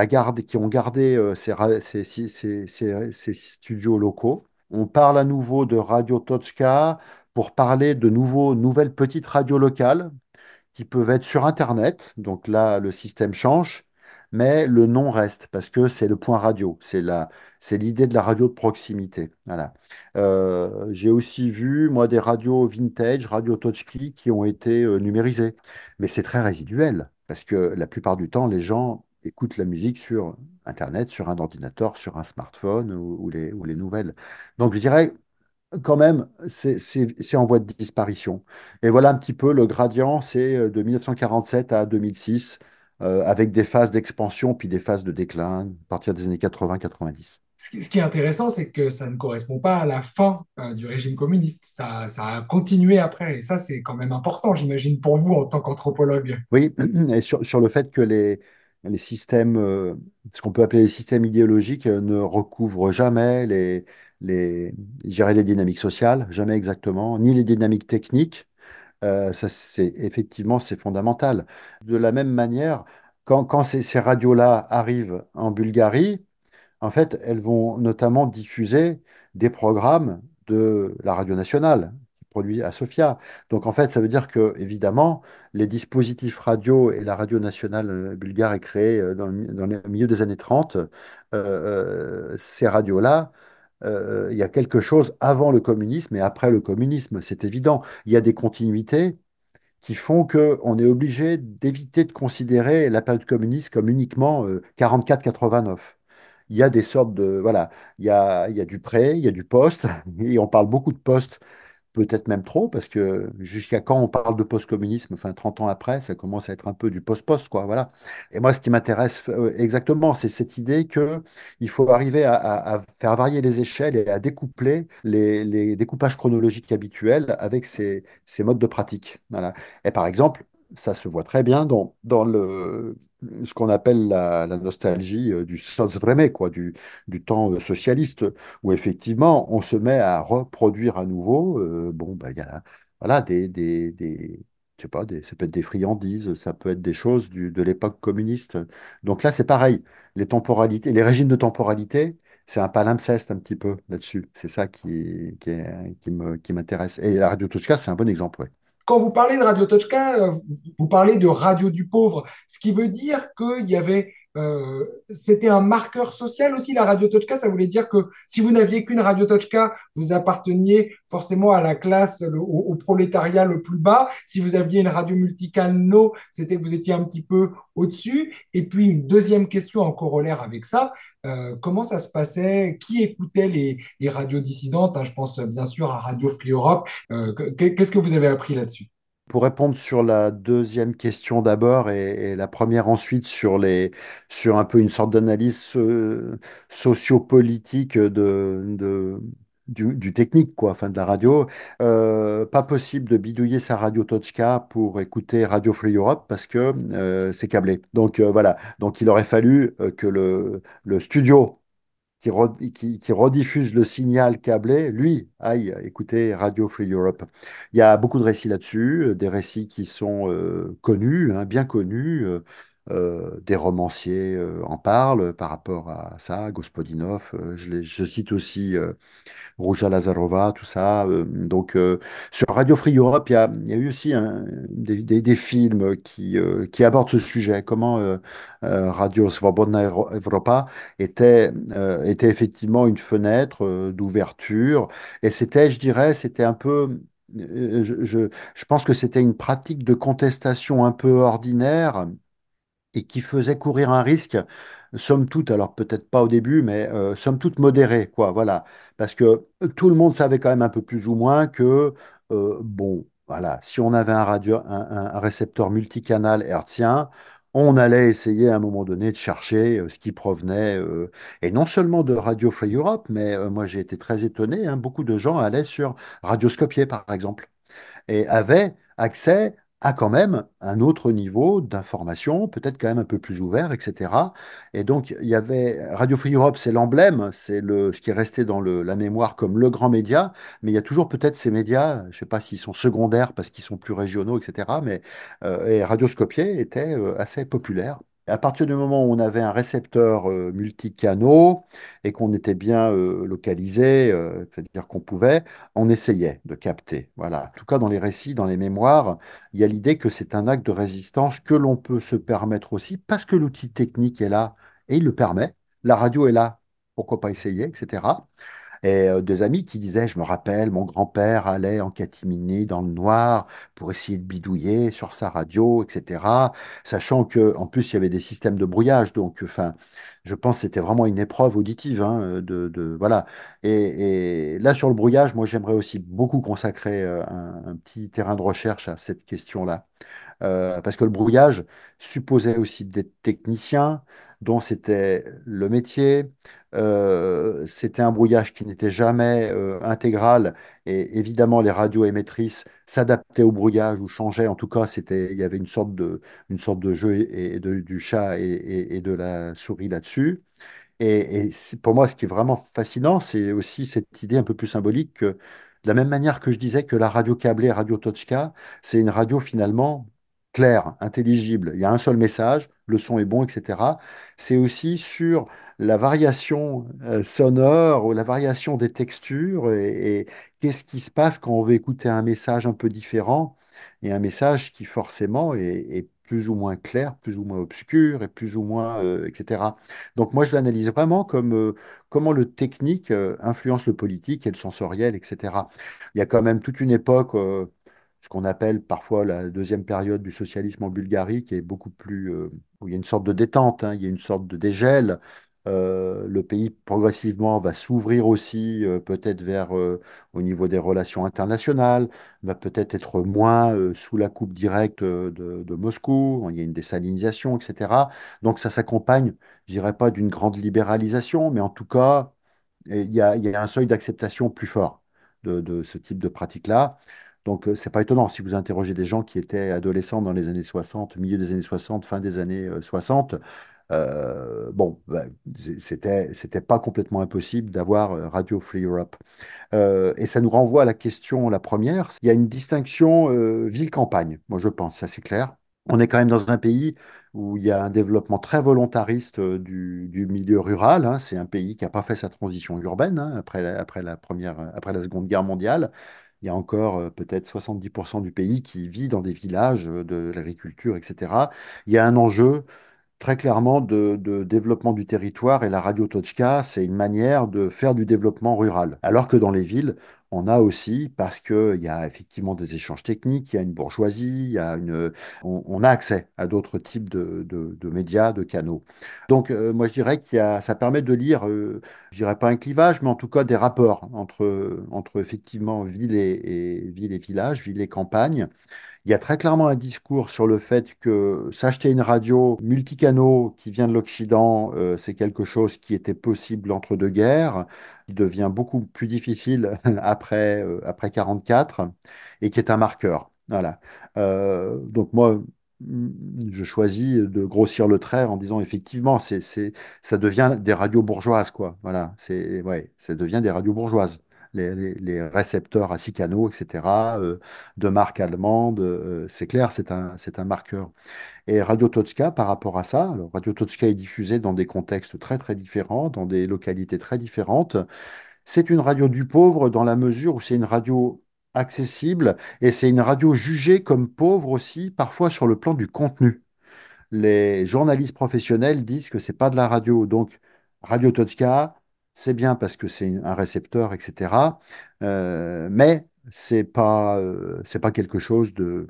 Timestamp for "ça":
48.89-49.07, 51.63-52.07, 52.07-52.25, 53.41-53.59, 69.33-69.49, 83.91-84.01, 115.99-116.15, 130.75-130.93, 145.23-145.35, 146.33-146.53, 154.47-154.67, 167.37-167.49, 180.65-180.93, 181.83-181.99, 226.17-226.51, 230.65-231.05, 418.59-418.69, 440.27-440.41, 444.97-445.07, 480.61-480.75, 510.01-510.17, 512.97-513.15, 522.85-523.11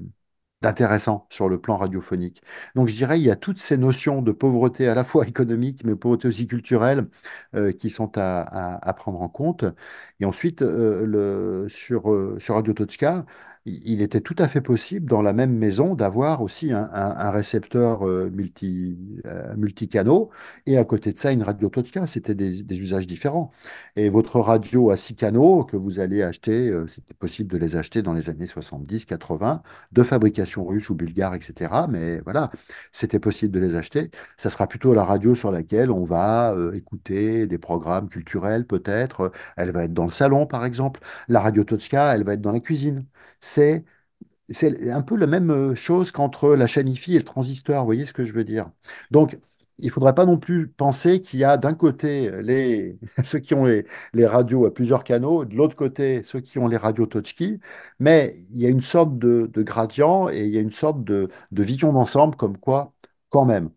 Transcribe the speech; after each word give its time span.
d'intéressant 0.62 1.28
sur 1.32 1.50
le 1.50 1.60
plan 1.60 1.78
radiophonique. 1.78 2.42
Donc 2.76 2.88
je 2.88 2.96
dirais 2.96 3.20
il 3.20 3.24
y 3.26 3.32
a 3.32 3.36
toutes 3.36 3.58
ces 3.60 3.78
notions 3.78 4.22
de 4.22 4.32
pauvreté 4.32 4.88
à 4.88 4.94
la 4.96 5.04
fois 5.04 5.28
économique 5.28 5.84
mais 5.84 5.96
pauvreté 5.96 6.28
aussi 6.28 6.46
culturelle 6.48 7.08
euh, 7.56 7.72
qui 7.74 7.90
sont 7.90 8.18
à, 8.18 8.42
à- 8.78 8.94
prendre 8.94 9.22
en 9.22 9.30
compte. 9.30 9.66
Et 10.20 10.26
ensuite 10.26 10.62
le, 10.62 11.68
sur, 11.70 12.04
sur 12.40 12.56
Radio 12.56 12.74
Tochka, 12.74 13.26
il 13.66 14.02
était 14.02 14.22
tout 14.22 14.36
à 14.40 14.48
fait 14.48 14.62
possible 14.62 15.08
dans 15.08 15.22
la 15.22 15.34
même 15.34 15.56
maison 15.56 15.94
d'avoir 15.94 16.42
aussi 16.42 16.72
un, 16.72 17.32
récepteur 17.32 18.08
euh, 18.08 18.30
multi, 18.32 18.98
euh, 19.26 19.56
multicanaux 19.56 20.32
et 20.66 20.78
à 20.78 20.86
côté 20.86 21.14
de 21.14 21.18
ça 21.18 21.32
une 21.32 21.44
radio 21.44 21.70
Tochka. 21.70 22.08
C'était 22.08 22.34
des, 22.36 22.62
usages 22.78 23.06
différents. 23.06 23.52
Et 23.96 24.10
votre 24.10 24.40
radio 24.40 24.90
à 24.90 24.98
six 24.98 25.16
canaux 25.16 25.64
que 25.64 25.78
vous 25.78 26.00
allez 26.00 26.24
acheter, 26.24 26.70
euh, 26.70 26.88
c'était 26.88 27.14
possible 27.14 27.52
de 27.52 27.58
les 27.58 27.76
acheter 27.76 28.02
dans 28.02 28.14
les 28.14 28.30
années 28.30 28.46
70-80 28.46 29.62
de 29.92 30.04
fabrication 30.04 30.66
russe 30.66 30.90
ou 30.90 30.96
bulgare, 30.96 31.36
etc. 31.36 31.72
Mais 31.90 32.20
voilà, 32.22 32.52
c'était 32.92 33.20
possible 33.20 33.54
de 33.54 33.60
les 33.60 33.76
acheter. 33.76 34.10
Ça 34.38 34.50
sera 34.50 34.68
plutôt 34.68 34.94
la 34.94 35.04
radio 35.06 35.36
sur 35.36 35.52
laquelle 35.52 35.92
on 35.92 36.04
va 36.04 36.54
euh, 36.54 36.74
écouter 36.74 37.46
des 37.48 37.58
programmes 37.58 38.10
culturels, 38.10 38.66
peut-être. 38.66 39.32
Elle 39.58 39.72
va 39.72 39.84
être 39.86 39.94
dans 39.94 40.06
le 40.06 40.10
salon, 40.12 40.46
par 40.48 40.66
exemple. 40.66 41.02
La 41.28 41.42
radio 41.42 41.64
Tochka, 41.64 42.16
elle 42.16 42.24
va 42.24 42.34
être 42.34 42.42
dans 42.42 42.52
la 42.52 42.60
cuisine. 42.60 43.06
C'est 43.42 43.86
c'est 44.50 44.92
un 44.92 45.02
peu 45.02 45.16
la 45.18 45.28
même 45.28 45.52
euh, 45.52 45.76
chose 45.76 46.12
qu'entre 46.12 46.56
la 46.56 46.68
chaîne 46.68 46.90
IFI 46.90 47.16
et 47.16 47.20
le 47.20 47.24
transistor, 47.26 47.80
vous 47.82 47.86
voyez 47.86 48.06
ce 48.06 48.14
que 48.14 48.26
je 48.26 48.34
veux 48.34 48.44
dire? 48.44 48.70
Donc, 49.12 49.40
il 49.80 49.88
ne 49.88 49.92
faudrait 49.92 50.16
pas 50.16 50.26
non 50.26 50.38
plus 50.38 50.68
penser 50.70 51.22
qu'il 51.22 51.40
y 51.40 51.44
a 51.46 51.58
d'un 51.58 51.74
côté 51.74 52.32
les, 52.44 53.00
ceux 53.24 53.40
qui 53.40 53.54
ont 53.56 53.66
les, 53.66 53.86
radios 54.26 54.66
à 54.66 54.74
plusieurs 54.74 55.04
canaux, 55.04 55.46
de 55.46 55.56
l'autre 55.56 55.76
côté 55.76 56.24
ceux 56.24 56.42
qui 56.42 56.60
ont 56.60 56.68
les 56.68 56.78
radios 56.78 57.08
touchkey, 57.08 57.60
mais 58.00 58.34
il 58.52 58.62
y 58.62 58.66
a 58.66 58.70
une 58.70 58.82
sorte 58.82 59.18
de, 59.20 59.50
de 59.54 59.64
gradient 59.64 60.30
et 60.30 60.46
il 60.46 60.52
y 60.54 60.58
a 60.58 60.62
une 60.62 60.72
sorte 60.72 61.04
de, 61.04 61.30
de 61.52 61.64
vision 61.64 61.94
d'ensemble 61.94 62.36
comme 62.36 62.58
quoi, 62.58 62.94
quand 63.30 63.46
même, 63.46 63.72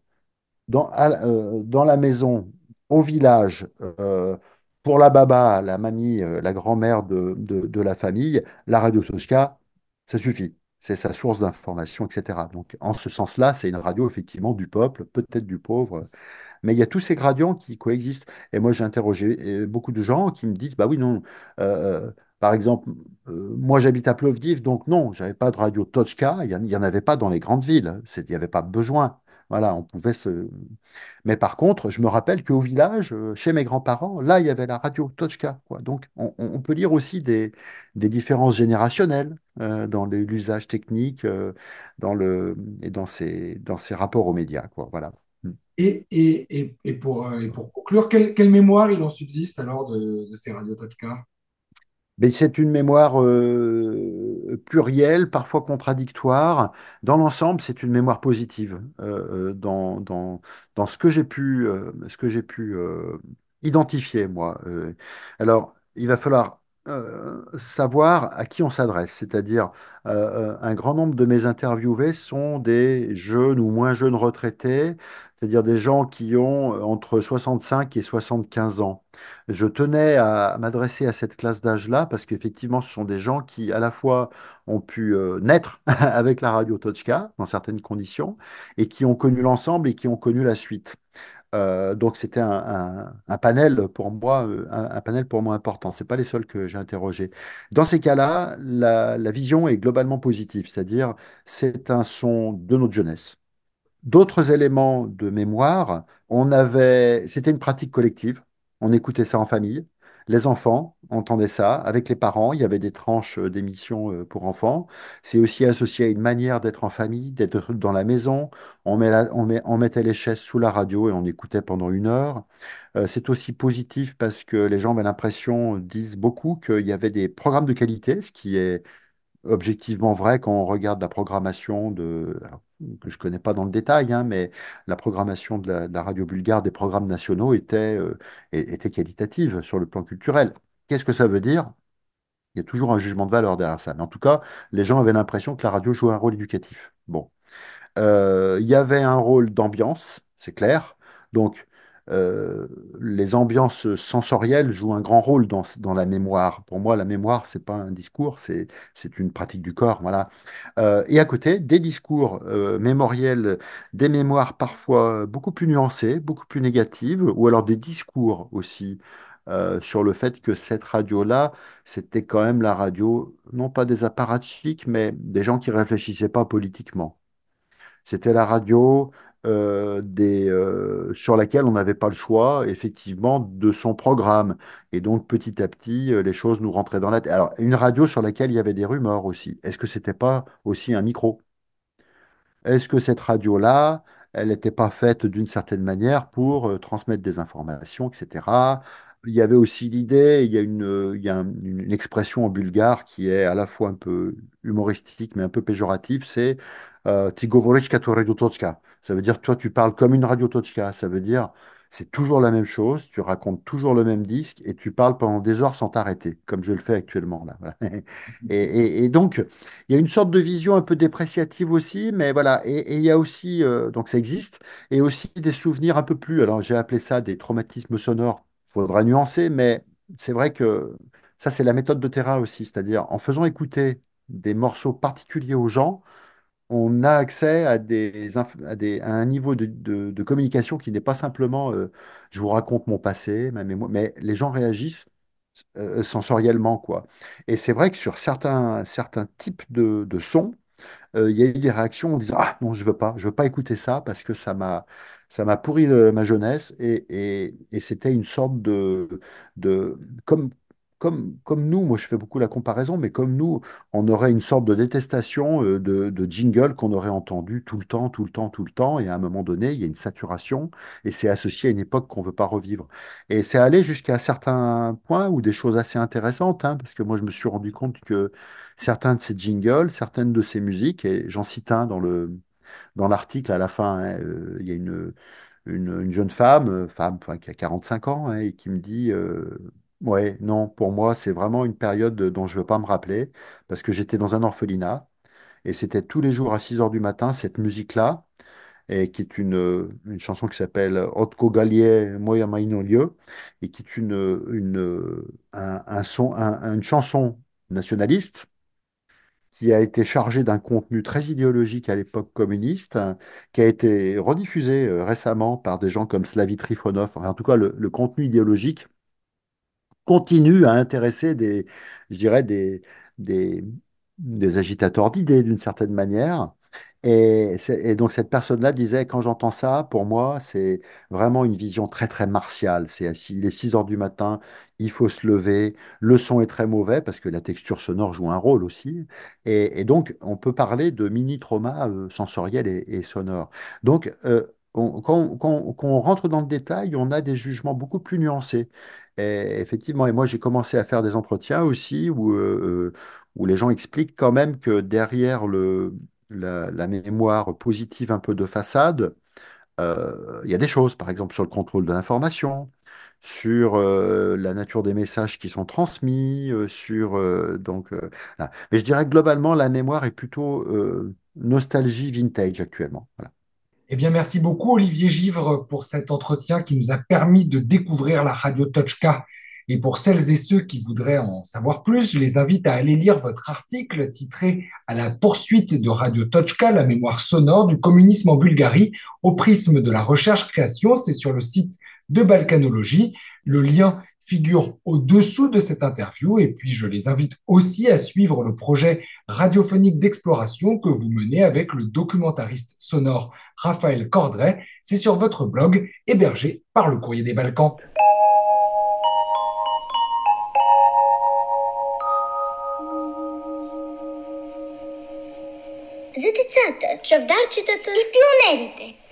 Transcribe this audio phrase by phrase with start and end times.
[0.68, 2.50] dans, euh, dans la maison,
[2.88, 3.66] au village,
[4.00, 4.36] euh,
[4.84, 9.58] pour la baba, la mamie, euh, la grand-mère de, de- la famille, la radio Soska,
[10.06, 10.56] ça suffit.
[10.82, 12.46] C'est sa source d'information, etc.
[12.52, 16.04] Donc, en ce sens-là, c'est une radio effectivement du peuple, peut-être du pauvre,
[16.62, 18.26] mais il y a tous ces gradients qui coexistent.
[18.52, 21.22] Et moi, j'ai interrogé euh, beaucoup de gens qui me disent, bah oui, non.
[21.60, 22.90] euh, par exemple,
[23.26, 26.38] moi, j'habite à Plovdiv, donc non, j'avais pas de radio Tochka.
[26.44, 28.00] Il n'y en, avait pas dans les grandes villes.
[28.04, 29.18] C'est- Il n'y avait pas besoin.
[29.50, 30.48] Voilà, on pouvait se.
[31.24, 34.50] Mais par contre, je me rappelle qu'au village, euh, chez mes grands-parents, là, il y
[34.50, 35.80] avait la radio Tochka, quoi.
[35.80, 37.52] Donc, on, peut lire aussi des,
[37.94, 41.52] des différences générationnelles euh, dans l'usage technique euh,
[41.98, 44.88] dans le, et dans ces, dans ces rapports aux médias, quoi.
[44.92, 45.12] Voilà.
[45.42, 45.50] Mm.
[45.78, 49.90] Et, et, et, et pour, euh, pour conclure, quelle, quelle mémoire il en subsiste alors
[49.90, 51.24] de, de ces radios Tochka?
[52.32, 56.72] C'est une mémoire euh, plurielle, parfois contradictoire.
[57.02, 58.80] Dans l'ensemble, c'est une mémoire positive.
[59.00, 60.40] euh, euh, dans,
[60.86, 61.66] ce que j'ai pu,
[62.08, 62.28] ce que
[63.62, 64.60] identifier, moi.
[65.38, 66.60] Alors, il va falloir
[67.56, 69.12] savoir à qui on s'adresse.
[69.12, 69.70] C'est-à-dire,
[70.04, 74.96] un grand nombre de mes interviewés sont des jeunes ou moins jeunes retraités,
[75.36, 79.04] c'est-à-dire des gens qui ont euh, entre 65 et 75 ans.
[79.48, 83.72] Je tenais à m'adresser à cette classe d'âge-là parce qu'effectivement, ce sont des gens qui,
[83.72, 84.30] à la fois,
[84.66, 88.36] ont pu euh, naître avec la radio Tochka dans certaines conditions
[88.76, 90.96] et qui ont connu l'ensemble et qui ont connu la suite.
[91.54, 95.42] Euh, donc, c'était un, panel pour moi, un, un panel pour
[96.08, 97.30] pas les seuls que j'ai interrogés.
[97.70, 102.92] Dans ces cas-là, la, la vision est globalement positive, c'est-à-dire c'est un son de notre
[102.92, 103.36] jeunesse.
[104.04, 108.42] D'autres éléments de mémoire, on avait, c'était une pratique collective.
[108.80, 109.86] On écoutait ça en famille.
[110.28, 112.52] Les enfants entendaient ça avec les parents.
[112.52, 114.86] Il y avait des tranches d'émissions euh, pour enfants.
[115.22, 118.50] C'est aussi associé à une manière d'être en famille, d'être dans la maison.
[118.84, 118.96] On
[119.78, 122.44] mettait les chaises sous la radio et on écoutait pendant une heure.
[122.96, 127.10] Euh, c'est aussi positif parce que les gens avaient l'impression, disent beaucoup, qu'il y avait
[127.10, 128.82] des programmes de qualité, ce qui est
[129.44, 132.40] objectivement vrai quand on regarde la programmation de,
[133.00, 134.50] que je connais pas dans le détail, hein, mais
[134.86, 138.18] la programmation de la, de la radio bulgare des programmes nationaux était, euh,
[138.52, 140.54] était qualitative sur le plan culturel.
[140.88, 141.72] Qu'est-ce que ça veut dire?
[142.54, 143.94] Il y a toujours un jugement de valeur derrière ça.
[143.94, 144.40] Mais en tout cas,
[144.72, 146.92] les gens avaient l'impression que la radio jouait un rôle éducatif.
[147.08, 147.30] Bon.
[147.98, 150.96] Euh, il y avait un rôle d'ambiance, c'est clair.
[151.32, 151.66] Donc,
[152.10, 152.68] euh,
[153.00, 156.64] les ambiances sensorielles jouent un grand rôle dans, la mémoire.
[156.64, 158.68] Pour moi, la mémoire, c'est pas un discours, c'est,
[159.18, 160.02] une pratique du corps.
[160.02, 160.28] Voilà.
[160.78, 163.58] Euh, et à côté, des discours euh, mémoriels,
[163.92, 168.98] des mémoires parfois beaucoup plus nuancées, beaucoup plus négatives, ou alors des discours aussi
[169.82, 171.52] sur le fait que cette radio-là,
[171.84, 176.46] c'était quand même la radio, non pas des apparatchiks, mais des gens qui réfléchissaient pas
[176.46, 177.18] politiquement.
[178.04, 179.10] C'était la radio
[179.46, 184.56] euh, euh, sur laquelle on n'avait pas le choix, effectivement, de son programme.
[184.92, 187.32] Et donc, petit à petit, euh, les choses nous rentraient dans la tête.
[187.32, 189.58] Alors, une radio sur laquelle il y avait des rumeurs aussi.
[189.62, 191.40] Est-ce que c'était pas aussi un micro?
[192.64, 198.10] Est-ce que cette radio-là, elle n'était pas faite d'une certaine manière pour transmettre des informations,
[198.10, 198.82] etc.
[199.26, 201.92] Il y avait aussi l'idée, il y a une, il y a un- une, une
[201.92, 206.24] expression en bulgare qui est à la fois un peu humoristique mais un peu péjorative,
[206.26, 206.58] c'est
[207.06, 208.80] euh, Ty Radio Tochka.
[209.02, 210.92] Ça veut dire, toi, tu parles comme une Radio Tochka.
[210.92, 211.50] Ça veut dire,
[211.94, 215.38] c'est toujours la même chose, tu racontes toujours le même disque et tu parles pendant
[215.38, 217.46] des heures sans t'arrêter, comme je le fais actuellement.
[217.46, 217.76] Là.
[218.50, 219.44] et, donc,
[219.88, 222.62] il y a une sorte de vision un peu dépréciative aussi, mais voilà.
[222.66, 226.16] Et, il y a aussi, euh, donc ça existe, et aussi des souvenirs un peu
[226.16, 229.84] plus, alors j'ai appelé ça des traumatismes sonores, faudra nuancer, mais
[230.18, 230.96] c'est vrai que
[231.38, 235.68] ça, c'est la méthode de Terra aussi, c'est-à-dire en faisant écouter des morceaux particuliers aux
[235.68, 236.02] gens,
[236.70, 238.30] on a accès à, des,
[238.66, 241.92] à, des- à un niveau de, de- communication qui n'est pas simplement euh,
[242.30, 245.06] je vous raconte mon passé, ma mémoire, mais les gens réagissent
[245.76, 247.06] euh, sensoriellement, quoi.
[247.46, 250.54] Et c'est vrai que sur certains, certains types de, de sons,
[251.16, 253.26] euh, il y a eu des réactions en disant Ah non, je veux pas, je
[253.28, 254.86] veux pas écouter ça parce que ça m'a
[255.28, 257.06] ça m'a pourri ma jeunesse et,
[257.46, 259.20] et- et c'était une sorte de,
[259.56, 260.50] de comme,
[260.98, 263.60] comme, comme nous, moi je fais beaucoup la comparaison, mais comme nous,
[263.92, 267.84] on aurait une sorte de détestation euh, de, de jingle qu'on aurait entendu tout le
[267.84, 269.86] temps, tout le temps, tout le temps, et à un moment donné, il y a
[269.86, 270.70] une saturation
[271.04, 272.88] et c'est associé à une époque qu'on veut pas revivre.
[273.28, 277.16] Et c'est allé jusqu'à certains points où des choses assez intéressantes, hein, parce que moi
[277.16, 278.32] je me suis rendu compte que
[278.76, 282.38] certains de ces jingles, certaines de ces musiques, et j'en cite un dans le,
[282.96, 285.12] dans l'article à la fin, hein, euh, il y a une,
[285.66, 288.78] une, une jeune femme, euh, femme enfin, qui a 45 ans, hein, et qui me
[288.78, 289.58] dit, euh,
[290.00, 293.30] ouais, non, pour moi, c'est vraiment une période dont je ne veux pas me rappeler,
[293.68, 295.08] parce que j'étais dans un orphelinat,
[295.64, 298.26] et c'était tous les jours à 6 heures du matin, cette musique-là,
[298.90, 301.82] et qui est une, une chanson qui s'appelle Otko Galie
[302.20, 303.16] Moya Lieu,
[303.62, 304.12] et qui est une,
[304.52, 305.24] une,
[305.54, 307.38] un, un son, un- une chanson
[307.70, 308.46] nationaliste
[309.50, 312.98] qui a été chargé d'un contenu très idéologique à l'époque communiste,
[313.52, 317.12] qui a été rediffusé euh, récemment par des gens comme Slavy Trifonov.
[317.16, 318.86] En tout cas, le contenu idéologique
[320.04, 321.66] continue à intéresser des,
[322.10, 322.82] je dirais, des,
[323.18, 323.64] des,
[324.18, 326.52] des agitateurs d'idées d'une certaine manière.
[327.06, 327.56] Et,
[327.96, 330.80] donc cette personne-là disait, quand j'entends ça, pour moi, c'est
[331.10, 332.88] vraiment une vision très très martiale.
[332.88, 334.40] C'est il est 6 heures du matin,
[334.78, 338.30] il faut se lever, le son est très mauvais parce que la texture sonore joue
[338.30, 339.06] un rôle aussi.
[339.44, 343.50] Et, donc on peut parler de mini-trauma euh, sensoriel et, sonore.
[343.82, 348.18] Donc euh, quand- quand on rentre dans le détail, on a des jugements beaucoup plus
[348.18, 348.68] nuancés.
[349.16, 352.98] Et effectivement, et moi j'ai commencé à faire des entretiens aussi où, euh, euh,
[353.36, 355.94] où les gens expliquent quand même que derrière le,
[356.30, 359.14] la, mémoire positive un peu de façade,
[359.80, 362.70] euh, il y a des choses, par exemple sur le contrôle de l'information,
[363.20, 367.18] sur la nature des messages qui sont transmis, sur
[367.58, 367.90] donc.
[368.72, 370.66] Mais je dirais que globalement la mémoire est plutôt
[371.36, 373.08] nostalgie vintage actuellement.
[373.18, 373.32] Voilà.
[373.90, 378.24] Eh bien, merci beaucoup, Olivier Givre, pour cet entretien qui nous a permis de découvrir
[378.24, 379.26] la radio Tochka.
[379.68, 382.96] Et pour celles et ceux qui voudraient en savoir plus, je les invite à aller
[382.96, 388.28] lire votre article titré À la poursuite de Radio Tochka, la mémoire sonore du communisme
[388.28, 388.92] en Bulgarie,
[389.22, 390.96] au prisme de la recherche-création.
[390.96, 391.78] C'est sur le site
[392.10, 393.14] de Balkanologie.
[393.44, 396.38] Le lien figure au-dessous de cette interview.
[396.38, 401.42] Et puis, je les invite aussi à suivre le projet radiophonique d'exploration que vous menez
[401.42, 404.62] avec le documentariste sonore Raphaël Cordray.
[404.82, 407.76] C'est sur votre blog hébergé par le Courrier des Balkans.
[416.24, 419.03] За децата, чавдарчетата и пионерите.